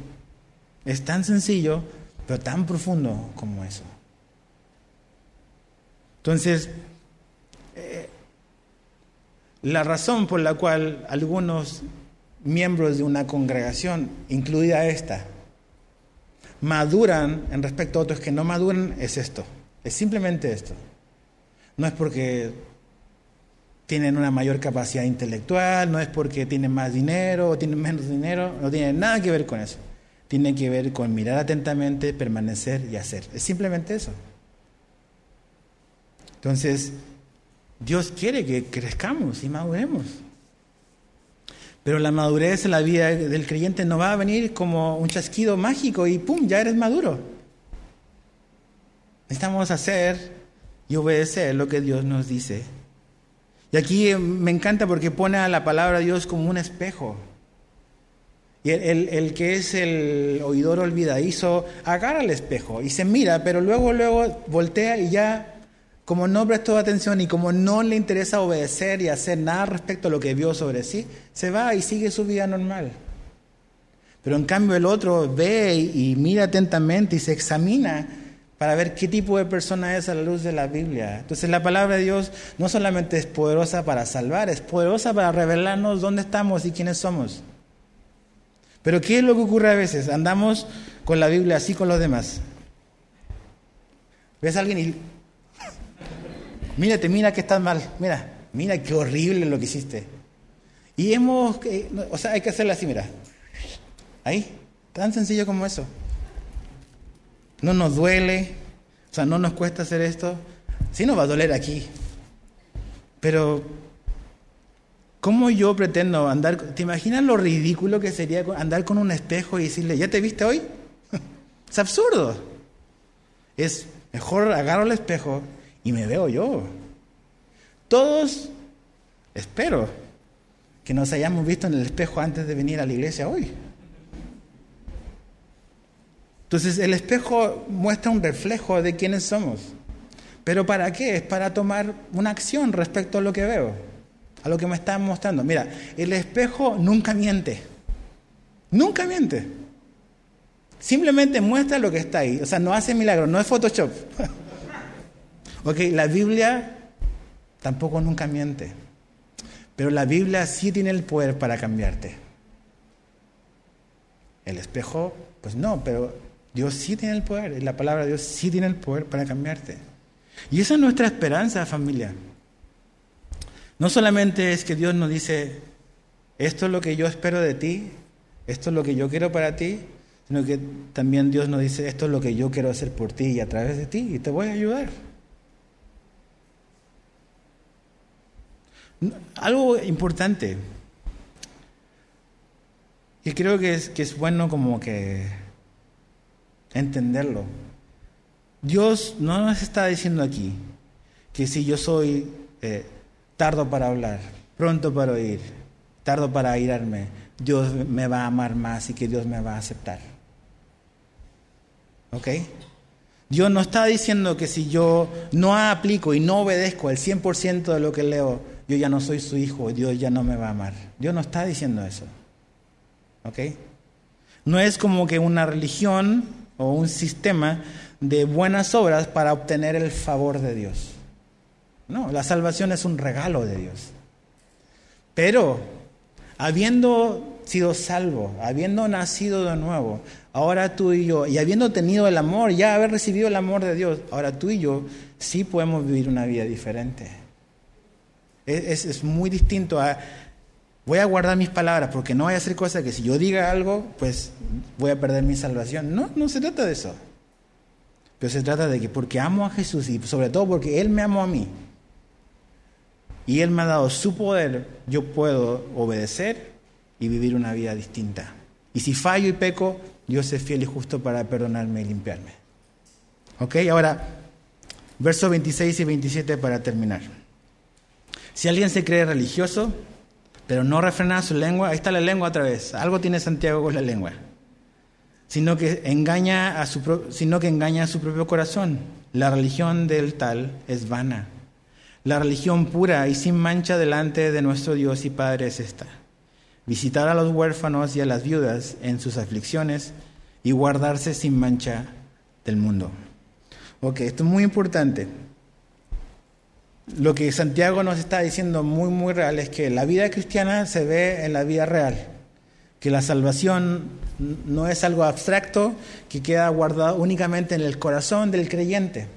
Es 0.86 1.04
tan 1.04 1.24
sencillo, 1.24 1.84
pero 2.28 2.40
tan 2.40 2.68
profundo 2.68 3.32
como 3.34 3.64
eso. 3.64 3.84
Entonces, 6.18 6.70
la 9.62 9.84
razón 9.84 10.28
por 10.28 10.40
la 10.40 10.56
cual 10.56 11.06
algunos 11.10 11.84
miembros 12.44 12.98
de 12.98 13.04
una 13.04 13.28
congregación, 13.28 14.10
incluida 14.30 14.86
esta, 14.88 15.26
maduran 16.62 17.46
en 17.52 17.62
respecto 17.64 18.00
a 18.00 18.04
otros 18.04 18.20
que 18.20 18.32
no 18.32 18.44
maduran 18.44 18.96
es 19.00 19.18
esto. 19.18 19.44
Es 19.84 19.94
simplemente 19.94 20.52
esto. 20.52 20.74
No 21.78 21.88
es 21.88 21.94
porque 21.94 22.52
tienen 23.86 24.18
una 24.18 24.32
mayor 24.32 24.60
capacidad 24.60 25.04
intelectual, 25.04 25.92
no 25.92 26.00
es 26.00 26.08
porque 26.08 26.46
tienen 26.46 26.72
más 26.72 26.94
dinero 26.94 27.50
o 27.50 27.58
tienen 27.58 27.82
menos 27.82 28.08
dinero, 28.08 28.56
no 28.62 28.72
tiene 28.72 28.94
nada 28.94 29.22
que 29.22 29.32
ver 29.32 29.46
con 29.46 29.60
eso. 29.60 29.78
Tiene 30.28 30.56
que 30.56 30.70
ver 30.70 30.94
con 30.94 31.14
mirar 31.14 31.38
atentamente, 31.38 32.14
permanecer 32.14 32.88
y 32.90 32.96
hacer. 32.96 33.26
Es 33.34 33.44
simplemente 33.44 33.96
eso. 33.96 34.12
Entonces, 36.36 36.94
Dios 37.84 38.14
quiere 38.16 38.46
que 38.46 38.66
crezcamos 38.66 39.44
y 39.44 39.50
maduremos. 39.50 40.06
Pero 41.84 41.98
la 41.98 42.12
madurez 42.12 42.66
en 42.66 42.72
la 42.72 42.82
vida 42.82 43.10
del 43.10 43.48
creyente 43.48 43.86
no 43.86 43.98
va 43.98 44.14
a 44.14 44.16
venir 44.16 44.54
como 44.54 44.98
un 44.98 45.08
chasquido 45.08 45.58
mágico 45.58 46.06
y 46.06 46.20
¡pum! 46.20 46.48
ya 46.48 46.62
eres 46.62 46.76
maduro. 46.76 47.20
Necesitamos 49.28 49.72
hacer 49.72 50.32
y 50.88 50.96
obedecer 50.96 51.56
lo 51.56 51.68
que 51.68 51.82
Dios 51.82 52.06
nos 52.06 52.28
dice. 52.28 52.64
Y 53.72 53.78
aquí 53.78 54.14
me 54.16 54.52
encanta 54.52 54.86
porque 54.86 55.10
pone 55.10 55.38
a 55.38 55.48
la 55.48 55.64
palabra 55.64 56.00
de 56.00 56.06
Dios 56.06 56.28
como 56.28 56.50
un 56.50 56.58
espejo. 56.58 57.18
Y 58.64 58.70
el, 58.70 59.10
el, 59.10 59.34
que 59.34 59.56
es 59.56 59.74
el 59.74 60.42
oidor 60.44 60.80
olvidadizo 60.80 61.66
agarra 61.84 62.22
el 62.22 62.30
espejo 62.30 62.84
y 62.84 62.92
se 62.92 63.06
mira, 63.06 63.44
pero 63.44 63.60
luego, 63.60 63.92
luego 63.92 64.44
voltea 64.48 64.98
y 64.98 65.10
ya 65.10 65.61
como 66.06 66.28
no 66.28 66.48
prestó 66.48 66.78
atención 66.78 67.22
y 67.22 67.28
como 67.28 67.52
no 67.52 67.84
le 67.84 67.96
interesa 67.96 68.42
obedecer 68.42 69.02
y 69.02 69.10
hacer 69.10 69.38
nada 69.38 69.66
respecto 69.66 70.08
a 70.08 70.12
lo 70.12 70.20
que 70.20 70.34
vio 70.34 70.54
sobre 70.54 70.84
sí, 70.84 71.08
se 71.34 71.52
va 71.52 71.74
y 71.76 71.82
sigue 71.82 72.12
su 72.12 72.26
vida 72.26 72.48
normal. 72.48 72.92
Pero 74.24 74.36
en 74.36 74.46
cambio 74.46 74.76
el 74.76 74.86
otro 74.86 75.34
ve 75.34 75.76
y, 75.76 76.16
mira 76.16 76.46
atentamente 76.46 77.16
y 77.16 77.20
se 77.20 77.32
examina 77.32 78.08
para 78.58 78.76
ver 78.76 78.94
qué 78.94 79.08
tipo 79.08 79.38
de 79.38 79.46
persona 79.46 79.98
es 79.98 80.10
a 80.10 80.16
la 80.16 80.22
luz 80.22 80.44
de 80.44 80.52
la 80.52 80.68
Biblia. 80.68 81.20
Entonces 81.20 81.50
la 81.50 81.64
palabra 81.64 81.98
de 81.98 82.04
Dios 82.04 82.32
no 82.60 82.70
solamente 82.70 83.18
es 83.18 83.26
poderosa 83.26 83.84
para 83.84 84.06
salvar, 84.06 84.50
es 84.50 84.62
poderosa 84.62 85.14
para 85.14 85.32
revelarnos 85.32 86.02
dónde 86.02 86.22
estamos 86.22 86.66
y 86.66 86.72
quiénes 86.72 86.98
somos. 86.98 87.42
Pero 88.84 89.02
¿qué 89.02 89.20
es 89.20 89.24
lo 89.24 89.36
que 89.36 89.42
ocurre 89.42 89.72
a 89.72 89.76
veces? 89.76 90.10
Andamos 90.10 90.68
con 91.06 91.20
la 91.20 91.28
Biblia 91.28 91.58
así 91.58 91.74
con 91.74 91.88
los 91.88 92.00
demás. 92.00 92.42
Ves 94.42 94.58
a 94.58 94.60
alguien 94.60 94.80
y 94.80 94.96
Mírate, 96.78 97.10
mira 97.10 97.34
que 97.34 97.42
estás 97.42 97.62
mal. 97.62 97.82
Mira, 98.00 98.32
mira 98.54 98.82
qué 98.82 98.94
horrible 98.94 99.46
lo 99.46 99.58
que 99.60 99.66
hiciste. 99.66 100.06
Y 100.96 101.14
hemos, 101.14 101.60
o 102.10 102.18
sea, 102.18 102.32
hay 102.32 102.42
que 102.42 102.50
hacerlo 102.50 102.74
así, 102.74 102.86
mira. 102.86 103.06
Ahí, 104.24 104.58
tan 104.94 105.14
sencillo 105.14 105.46
como 105.46 105.66
eso. 105.66 105.86
No 107.62 107.74
nos 107.74 107.96
duele, 107.96 108.56
o 109.12 109.14
sea, 109.14 109.26
no 109.26 109.40
nos 109.40 109.54
cuesta 109.54 109.84
hacer 109.84 110.02
esto. 110.02 110.36
Sí 110.92 111.06
nos 111.06 111.18
va 111.18 111.24
a 111.24 111.28
doler 111.28 111.54
aquí. 111.54 111.88
Pero, 113.20 113.64
¿cómo 115.20 115.50
yo 115.50 115.76
pretendo 115.76 116.28
andar? 116.28 116.58
¿Te 116.58 116.84
imaginas 116.84 117.24
lo 117.24 117.38
ridículo 117.38 118.00
que 118.00 118.12
sería 118.12 118.44
andar 118.58 118.84
con 118.84 118.98
un 118.98 119.12
espejo 119.12 119.60
y 119.60 119.66
decirle, 119.66 119.98
¿ya 119.98 120.10
te 120.10 120.22
viste 120.22 120.44
hoy? 120.44 120.62
es 121.70 121.80
absurdo. 121.80 122.36
Es 123.58 123.86
mejor 124.12 124.52
agarro 124.52 124.84
el 124.84 124.92
espejo 124.92 125.42
y 125.84 125.92
me 125.92 126.06
veo 126.06 126.28
yo. 126.28 126.64
Todos, 127.88 128.50
espero, 129.34 129.90
que 130.84 130.94
nos 130.94 131.12
hayamos 131.14 131.46
visto 131.46 131.68
en 131.68 131.74
el 131.74 131.82
espejo 131.82 132.20
antes 132.20 132.48
de 132.48 132.56
venir 132.56 132.80
a 132.80 132.86
la 132.86 132.94
iglesia 132.94 133.28
hoy. 133.28 133.52
Entonces 136.44 136.80
el 136.80 136.94
espejo 136.94 137.66
muestra 137.70 138.12
un 138.12 138.22
reflejo 138.22 138.82
de 138.82 138.96
quiénes 138.96 139.24
somos. 139.24 139.74
¿Pero 140.44 140.66
para 140.66 140.92
qué? 140.92 141.16
Es 141.18 141.22
para 141.22 141.54
tomar 141.54 141.94
una 142.14 142.32
acción 142.32 142.74
respecto 142.74 143.20
a 143.20 143.22
lo 143.22 143.32
que 143.32 143.44
veo, 143.44 143.74
a 144.44 144.50
lo 144.50 144.58
que 144.58 144.68
me 144.68 144.76
están 144.76 145.04
mostrando. 145.04 145.44
Mira, 145.44 145.68
el 145.96 146.12
espejo 146.14 146.76
nunca 146.78 147.14
miente. 147.14 147.62
Nunca 148.72 149.06
miente. 149.06 149.48
Simplemente 150.80 151.40
muestra 151.40 151.78
lo 151.78 151.92
que 151.92 152.00
está 152.00 152.20
ahí. 152.20 152.40
O 152.42 152.46
sea, 152.46 152.60
no 152.60 152.74
hace 152.74 152.96
milagros, 152.96 153.30
no 153.30 153.40
es 153.40 153.48
Photoshop. 153.48 153.92
Ok, 155.64 155.78
la 155.92 156.08
Biblia 156.08 156.78
tampoco 157.62 158.02
nunca 158.02 158.26
miente, 158.26 158.72
pero 159.76 159.92
la 159.92 160.06
Biblia 160.06 160.46
sí 160.48 160.72
tiene 160.72 160.90
el 160.90 161.04
poder 161.04 161.38
para 161.38 161.58
cambiarte. 161.58 162.16
El 164.44 164.58
espejo, 164.58 165.16
pues 165.42 165.56
no, 165.56 165.84
pero 165.84 166.16
Dios 166.54 166.74
sí 166.74 166.96
tiene 166.96 167.16
el 167.16 167.24
poder, 167.24 167.62
la 167.62 167.78
palabra 167.78 168.04
de 168.04 168.10
Dios 168.10 168.22
sí 168.22 168.50
tiene 168.50 168.66
el 168.66 168.76
poder 168.76 169.06
para 169.06 169.26
cambiarte. 169.26 169.78
Y 170.50 170.62
esa 170.62 170.74
es 170.74 170.80
nuestra 170.80 171.06
esperanza, 171.06 171.66
familia. 171.68 172.12
No 173.78 173.90
solamente 173.90 174.54
es 174.54 174.64
que 174.64 174.76
Dios 174.76 174.96
nos 174.96 175.10
dice, 175.10 175.60
esto 176.40 176.66
es 176.66 176.72
lo 176.72 176.82
que 176.82 176.96
yo 176.96 177.06
espero 177.06 177.40
de 177.40 177.54
ti, 177.54 177.92
esto 178.48 178.72
es 178.72 178.76
lo 178.76 178.82
que 178.82 178.96
yo 178.96 179.10
quiero 179.10 179.32
para 179.32 179.56
ti, 179.56 179.80
sino 180.28 180.44
que 180.44 180.60
también 180.94 181.30
Dios 181.30 181.48
nos 181.50 181.62
dice, 181.62 181.88
esto 181.88 182.06
es 182.06 182.12
lo 182.12 182.20
que 182.20 182.34
yo 182.34 182.50
quiero 182.50 182.72
hacer 182.72 182.92
por 182.92 183.14
ti 183.14 183.26
y 183.26 183.40
a 183.40 183.48
través 183.48 183.78
de 183.78 183.86
ti, 183.86 184.16
y 184.16 184.20
te 184.20 184.32
voy 184.32 184.48
a 184.48 184.54
ayudar. 184.54 184.90
Algo 189.36 189.78
importante, 189.82 190.58
y 193.24 193.32
creo 193.34 193.60
que 193.60 193.74
es, 193.74 193.90
que 193.90 194.02
es 194.02 194.18
bueno 194.18 194.50
como 194.50 194.80
que 194.80 195.28
entenderlo. 196.74 197.44
Dios 198.62 199.16
no 199.20 199.40
nos 199.46 199.62
está 199.62 199.86
diciendo 199.88 200.24
aquí 200.24 200.54
que 201.34 201.48
si 201.48 201.66
yo 201.66 201.78
soy 201.78 202.32
eh, 202.62 202.86
tardo 203.38 203.70
para 203.70 203.88
hablar, 203.88 204.20
pronto 204.58 204.94
para 204.94 205.14
oír, 205.14 205.40
tardo 206.04 206.32
para 206.32 206.58
irarme, 206.58 207.08
Dios 207.38 207.74
me 207.74 208.08
va 208.08 208.24
a 208.24 208.28
amar 208.28 208.56
más 208.56 208.90
y 208.90 208.94
que 208.94 209.08
Dios 209.08 209.26
me 209.26 209.42
va 209.42 209.56
a 209.56 209.60
aceptar. 209.60 210.00
¿Ok? 212.12 212.28
Dios 213.30 213.50
no 213.50 213.62
está 213.62 213.86
diciendo 213.86 214.36
que 214.36 214.48
si 214.48 214.68
yo 214.68 215.08
no 215.32 215.56
aplico 215.56 216.14
y 216.14 216.20
no 216.20 216.42
obedezco 216.42 216.90
el 216.90 216.98
100% 216.98 217.74
de 217.74 217.80
lo 217.80 217.92
que 217.92 218.04
leo, 218.04 218.42
yo 218.72 218.78
ya 218.78 218.88
no 218.88 219.02
soy 219.02 219.20
su 219.20 219.36
hijo, 219.36 219.74
Dios 219.74 220.00
ya 220.00 220.10
no 220.10 220.24
me 220.24 220.38
va 220.38 220.48
a 220.48 220.52
amar. 220.52 220.74
Dios 220.98 221.14
no 221.14 221.20
está 221.20 221.46
diciendo 221.46 221.86
eso. 221.86 222.06
¿Ok? 223.24 223.40
No 224.46 224.60
es 224.60 224.78
como 224.78 225.08
que 225.08 225.20
una 225.20 225.46
religión 225.46 226.24
o 226.56 226.72
un 226.72 226.88
sistema 226.88 227.64
de 228.00 228.24
buenas 228.24 228.74
obras 228.74 229.08
para 229.08 229.34
obtener 229.34 229.76
el 229.76 229.92
favor 229.92 230.40
de 230.40 230.56
Dios. 230.56 230.92
No, 231.90 232.10
la 232.14 232.24
salvación 232.24 232.72
es 232.72 232.86
un 232.86 232.98
regalo 232.98 233.46
de 233.46 233.58
Dios. 233.58 233.90
Pero, 235.14 235.60
habiendo 236.38 237.42
sido 237.44 237.74
salvo, 237.74 238.34
habiendo 238.42 238.88
nacido 238.88 239.44
de 239.44 239.58
nuevo, 239.58 240.00
ahora 240.32 240.78
tú 240.78 240.94
y 240.94 241.06
yo, 241.06 241.28
y 241.28 241.40
habiendo 241.40 241.74
tenido 241.74 242.08
el 242.08 242.18
amor, 242.18 242.52
ya 242.52 242.74
haber 242.74 242.92
recibido 242.92 243.28
el 243.28 243.36
amor 243.36 243.66
de 243.66 243.76
Dios, 243.76 244.00
ahora 244.12 244.40
tú 244.40 244.50
y 244.50 244.60
yo 244.60 244.86
sí 245.20 245.44
podemos 245.44 245.86
vivir 245.86 246.08
una 246.08 246.26
vida 246.26 246.46
diferente. 246.46 247.21
Es, 248.46 249.04
muy 249.04 249.30
distinto 249.30 249.80
a, 249.80 249.98
voy 250.86 251.00
a 251.00 251.06
guardar 251.06 251.38
mis 251.38 251.50
palabras 251.50 251.90
porque 251.92 252.16
no 252.16 252.26
voy 252.26 252.34
a 252.34 252.38
hacer 252.38 252.56
cosas 252.56 252.84
que 252.84 252.92
si 252.92 253.04
yo 253.04 253.18
diga 253.18 253.52
algo, 253.52 253.86
pues 254.00 254.32
voy 254.78 254.92
a 254.92 255.00
perder 255.00 255.24
mi 255.24 255.36
salvación. 255.36 255.96
No, 255.96 256.10
no 256.16 256.28
se 256.30 256.42
trata 256.42 256.66
de 256.66 256.74
eso. 256.74 256.96
Pero 258.20 258.32
se 258.32 258.42
trata 258.44 258.68
de 258.68 258.80
que 258.80 258.90
porque 258.90 259.20
amo 259.20 259.46
a 259.46 259.50
Jesús 259.50 259.90
y 259.90 260.00
sobre 260.00 260.30
todo 260.30 260.48
porque 260.48 260.82
Él 260.82 260.90
me 260.90 261.02
amó 261.02 261.24
a 261.24 261.28
mí 261.28 261.48
y 263.26 263.40
Él 263.40 263.52
me 263.52 263.62
ha 263.62 263.66
dado 263.66 263.90
su 263.90 264.16
poder, 264.16 264.68
yo 264.88 265.12
puedo 265.12 265.66
obedecer 265.76 266.52
y 267.00 267.08
vivir 267.08 267.36
una 267.36 267.54
vida 267.54 267.74
distinta. 267.76 268.34
Y 268.74 268.82
si 268.82 268.94
fallo 268.94 269.28
y 269.28 269.34
peco, 269.34 269.80
Dios 270.08 270.32
es 270.34 270.42
fiel 270.42 270.64
y 270.64 270.66
justo 270.66 271.00
para 271.00 271.24
perdonarme 271.26 271.82
y 271.82 271.86
limpiarme. 271.86 272.32
¿Ok? 273.40 273.56
Ahora, 273.72 274.08
versos 275.00 275.30
26 275.30 275.80
y 275.80 275.84
27 275.84 276.38
para 276.38 276.62
terminar. 276.62 277.02
Si 278.34 278.48
alguien 278.48 278.70
se 278.70 278.84
cree 278.84 279.06
religioso, 279.06 279.74
pero 280.48 280.64
no 280.64 280.82
refrenar 280.82 281.24
su 281.24 281.34
lengua, 281.34 281.70
ahí 281.70 281.76
está 281.76 281.92
la 281.92 282.02
lengua 282.02 282.30
otra 282.30 282.44
vez, 282.44 282.74
algo 282.74 283.00
tiene 283.00 283.20
Santiago 283.20 283.64
con 283.64 283.74
la 283.74 283.82
lengua, 283.82 284.12
sino 285.28 285.58
que 285.58 285.82
engaña 285.86 286.62
a 286.62 286.66
su, 286.66 287.06
sino 287.10 287.40
que 287.40 287.48
engaña 287.48 287.84
a 287.84 287.88
su 287.88 288.00
propio 288.00 288.28
corazón. 288.28 288.80
La 289.14 289.30
religión 289.30 289.88
del 289.88 290.14
tal 290.16 290.52
es 290.68 290.88
vana. 290.88 291.28
La 292.04 292.18
religión 292.18 292.66
pura 292.66 293.08
y 293.08 293.16
sin 293.16 293.36
mancha 293.36 293.78
delante 293.78 294.32
de 294.32 294.42
nuestro 294.42 294.74
Dios 294.74 295.06
y 295.06 295.10
Padre 295.10 295.48
es 295.48 295.60
esta. 295.60 295.86
Visitar 296.66 297.08
a 297.08 297.14
los 297.14 297.32
huérfanos 297.32 297.96
y 297.96 298.02
a 298.02 298.06
las 298.06 298.24
viudas 298.24 298.78
en 298.82 299.00
sus 299.00 299.18
aflicciones 299.18 299.94
y 300.44 300.52
guardarse 300.52 301.14
sin 301.14 301.40
mancha 301.40 301.86
del 302.46 302.58
mundo. 302.58 302.92
Ok, 303.82 304.02
esto 304.02 304.24
es 304.24 304.30
muy 304.30 304.44
importante. 304.44 305.08
Lo 306.98 307.16
que 307.16 307.32
Santiago 307.32 307.84
nos 307.84 308.00
está 308.00 308.20
diciendo 308.20 308.64
muy, 308.64 308.90
muy 308.90 309.14
real 309.14 309.40
es 309.40 309.50
que 309.50 309.70
la 309.70 309.86
vida 309.86 310.10
cristiana 310.10 310.66
se 310.66 310.84
ve 310.84 311.26
en 311.26 311.34
la 311.34 311.44
vida 311.44 311.66
real, 311.66 311.96
que 312.80 312.90
la 312.90 313.02
salvación 313.02 313.84
no 314.46 314.68
es 314.68 314.84
algo 314.84 315.04
abstracto 315.04 315.74
que 316.10 316.22
queda 316.22 316.50
guardado 316.50 316.98
únicamente 316.98 317.56
en 317.56 317.62
el 317.62 317.80
corazón 317.80 318.32
del 318.32 318.50
creyente. 318.50 319.08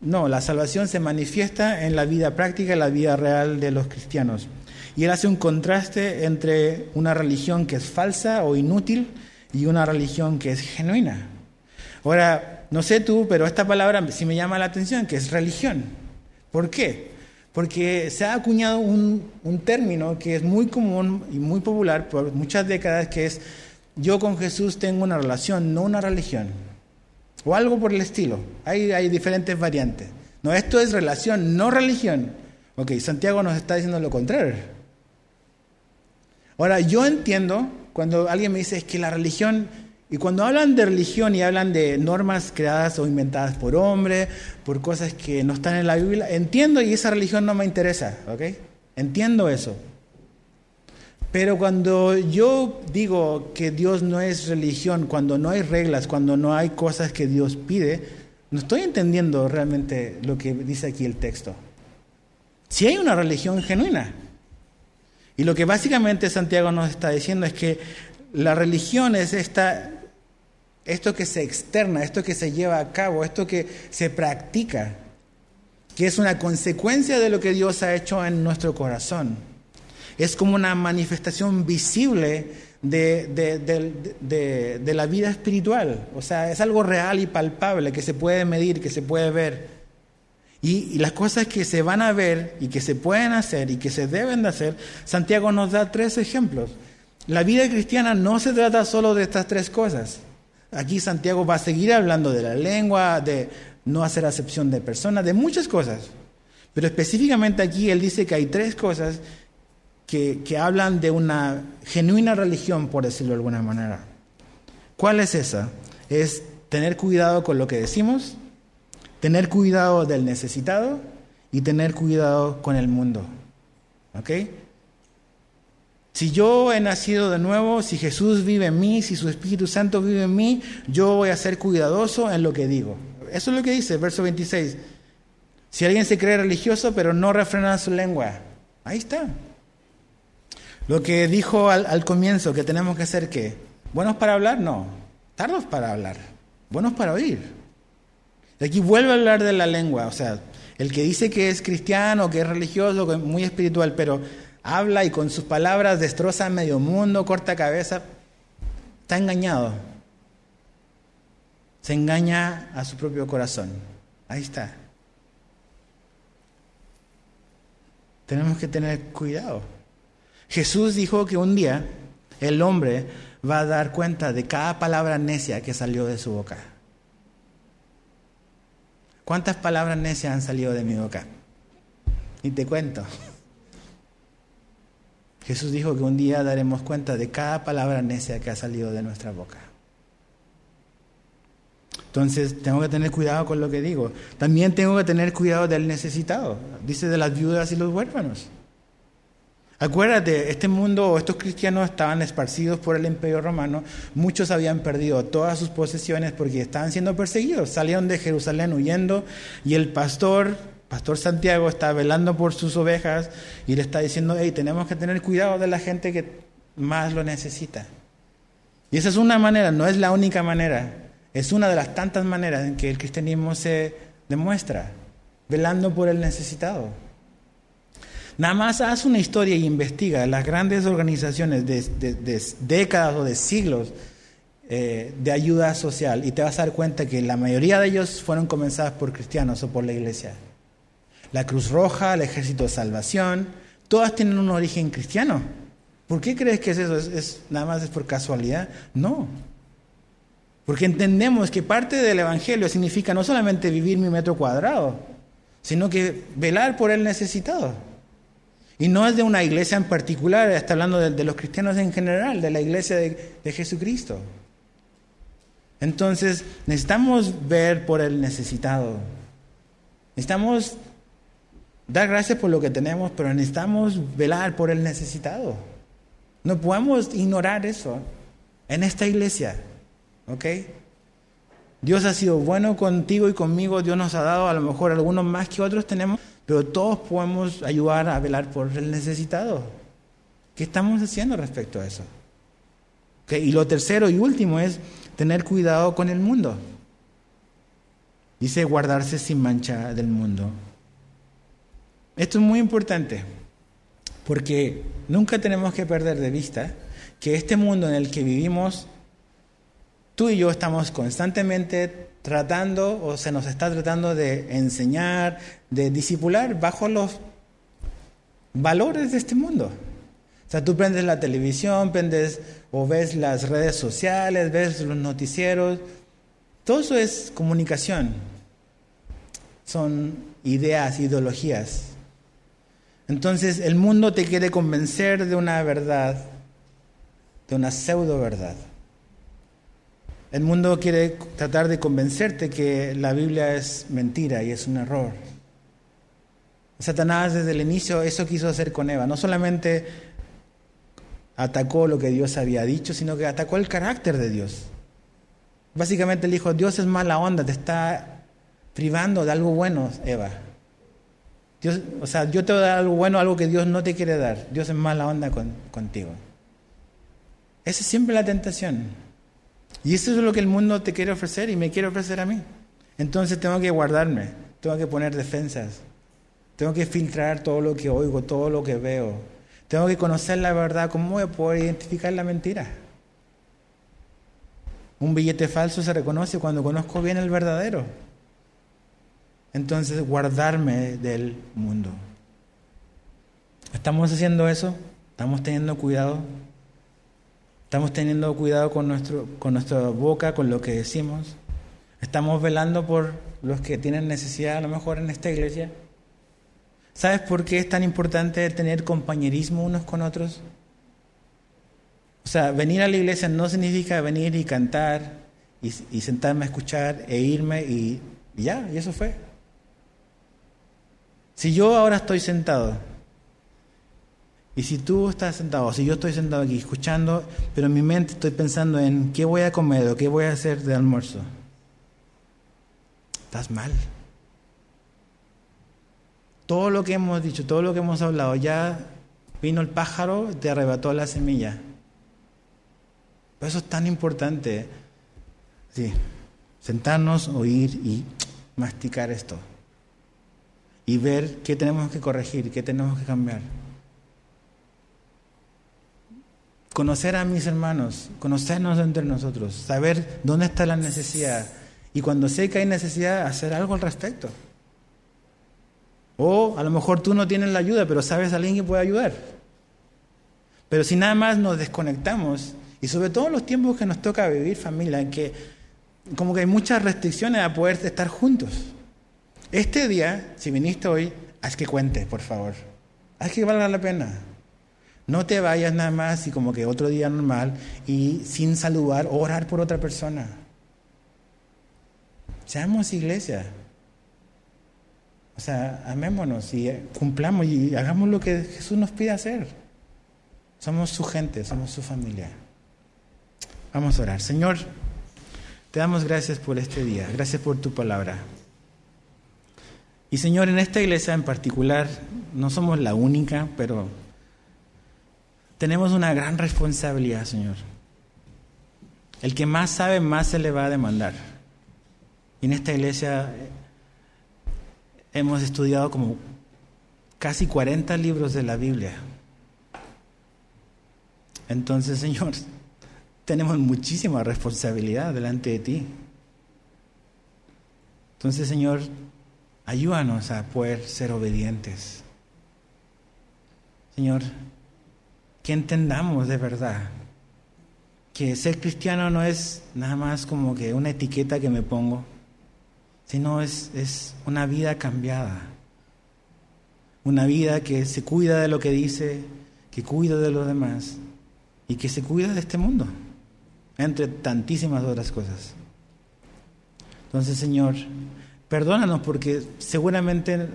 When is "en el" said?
307.88-308.10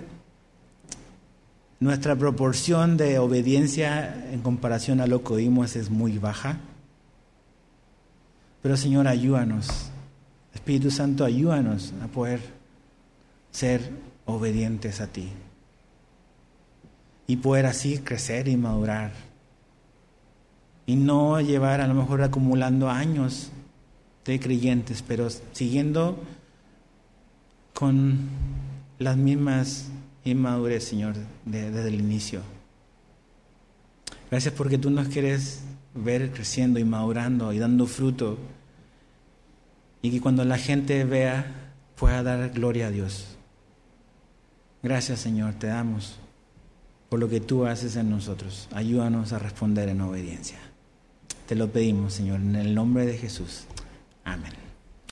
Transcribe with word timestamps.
nuestra 1.80 2.14
proporción 2.14 2.98
de 2.98 3.18
obediencia 3.18 4.30
en 4.30 4.42
comparación 4.42 5.00
a 5.00 5.06
lo 5.06 5.24
que 5.24 5.32
oímos 5.32 5.76
es 5.76 5.88
muy 5.88 6.18
baja. 6.18 6.58
Pero 8.62 8.76
Señor, 8.76 9.08
ayúdanos. 9.08 9.90
Espíritu 10.54 10.90
Santo, 10.90 11.24
ayúdanos 11.24 11.94
a 12.02 12.08
poder 12.08 12.40
ser 13.50 13.90
obedientes 14.26 15.00
a 15.00 15.06
ti. 15.06 15.30
Y 17.26 17.36
poder 17.36 17.64
así 17.64 17.98
crecer 17.98 18.46
y 18.46 18.58
madurar. 18.58 19.12
Y 20.84 20.96
no 20.96 21.40
llevar 21.40 21.80
a 21.80 21.86
lo 21.86 21.94
mejor 21.94 22.22
acumulando 22.22 22.90
años 22.90 23.50
de 24.26 24.38
creyentes, 24.38 25.02
pero 25.02 25.28
siguiendo 25.52 26.18
con 27.76 28.16
las 28.98 29.18
mismas 29.18 29.88
inmadurez, 30.24 30.82
Señor, 30.82 31.14
desde 31.44 31.86
el 31.86 31.96
inicio. 31.96 32.40
Gracias 34.30 34.54
porque 34.54 34.78
tú 34.78 34.88
nos 34.88 35.08
quieres 35.08 35.60
ver 35.94 36.32
creciendo 36.32 36.78
y 36.78 36.84
madurando 36.84 37.52
y 37.52 37.58
dando 37.58 37.86
fruto. 37.86 38.38
Y 40.00 40.10
que 40.10 40.22
cuando 40.22 40.42
la 40.46 40.56
gente 40.56 41.04
vea 41.04 41.74
pueda 41.96 42.22
dar 42.22 42.48
gloria 42.48 42.86
a 42.86 42.90
Dios. 42.90 43.36
Gracias 44.82 45.20
Señor, 45.20 45.52
te 45.54 45.66
damos 45.66 46.18
por 47.10 47.20
lo 47.20 47.28
que 47.28 47.40
tú 47.40 47.66
haces 47.66 47.96
en 47.96 48.08
nosotros. 48.08 48.68
Ayúdanos 48.72 49.34
a 49.34 49.38
responder 49.38 49.90
en 49.90 50.00
obediencia. 50.00 50.58
Te 51.46 51.54
lo 51.54 51.70
pedimos, 51.70 52.14
Señor, 52.14 52.40
en 52.40 52.56
el 52.56 52.74
nombre 52.74 53.04
de 53.04 53.18
Jesús. 53.18 53.64
Amén. 54.24 54.65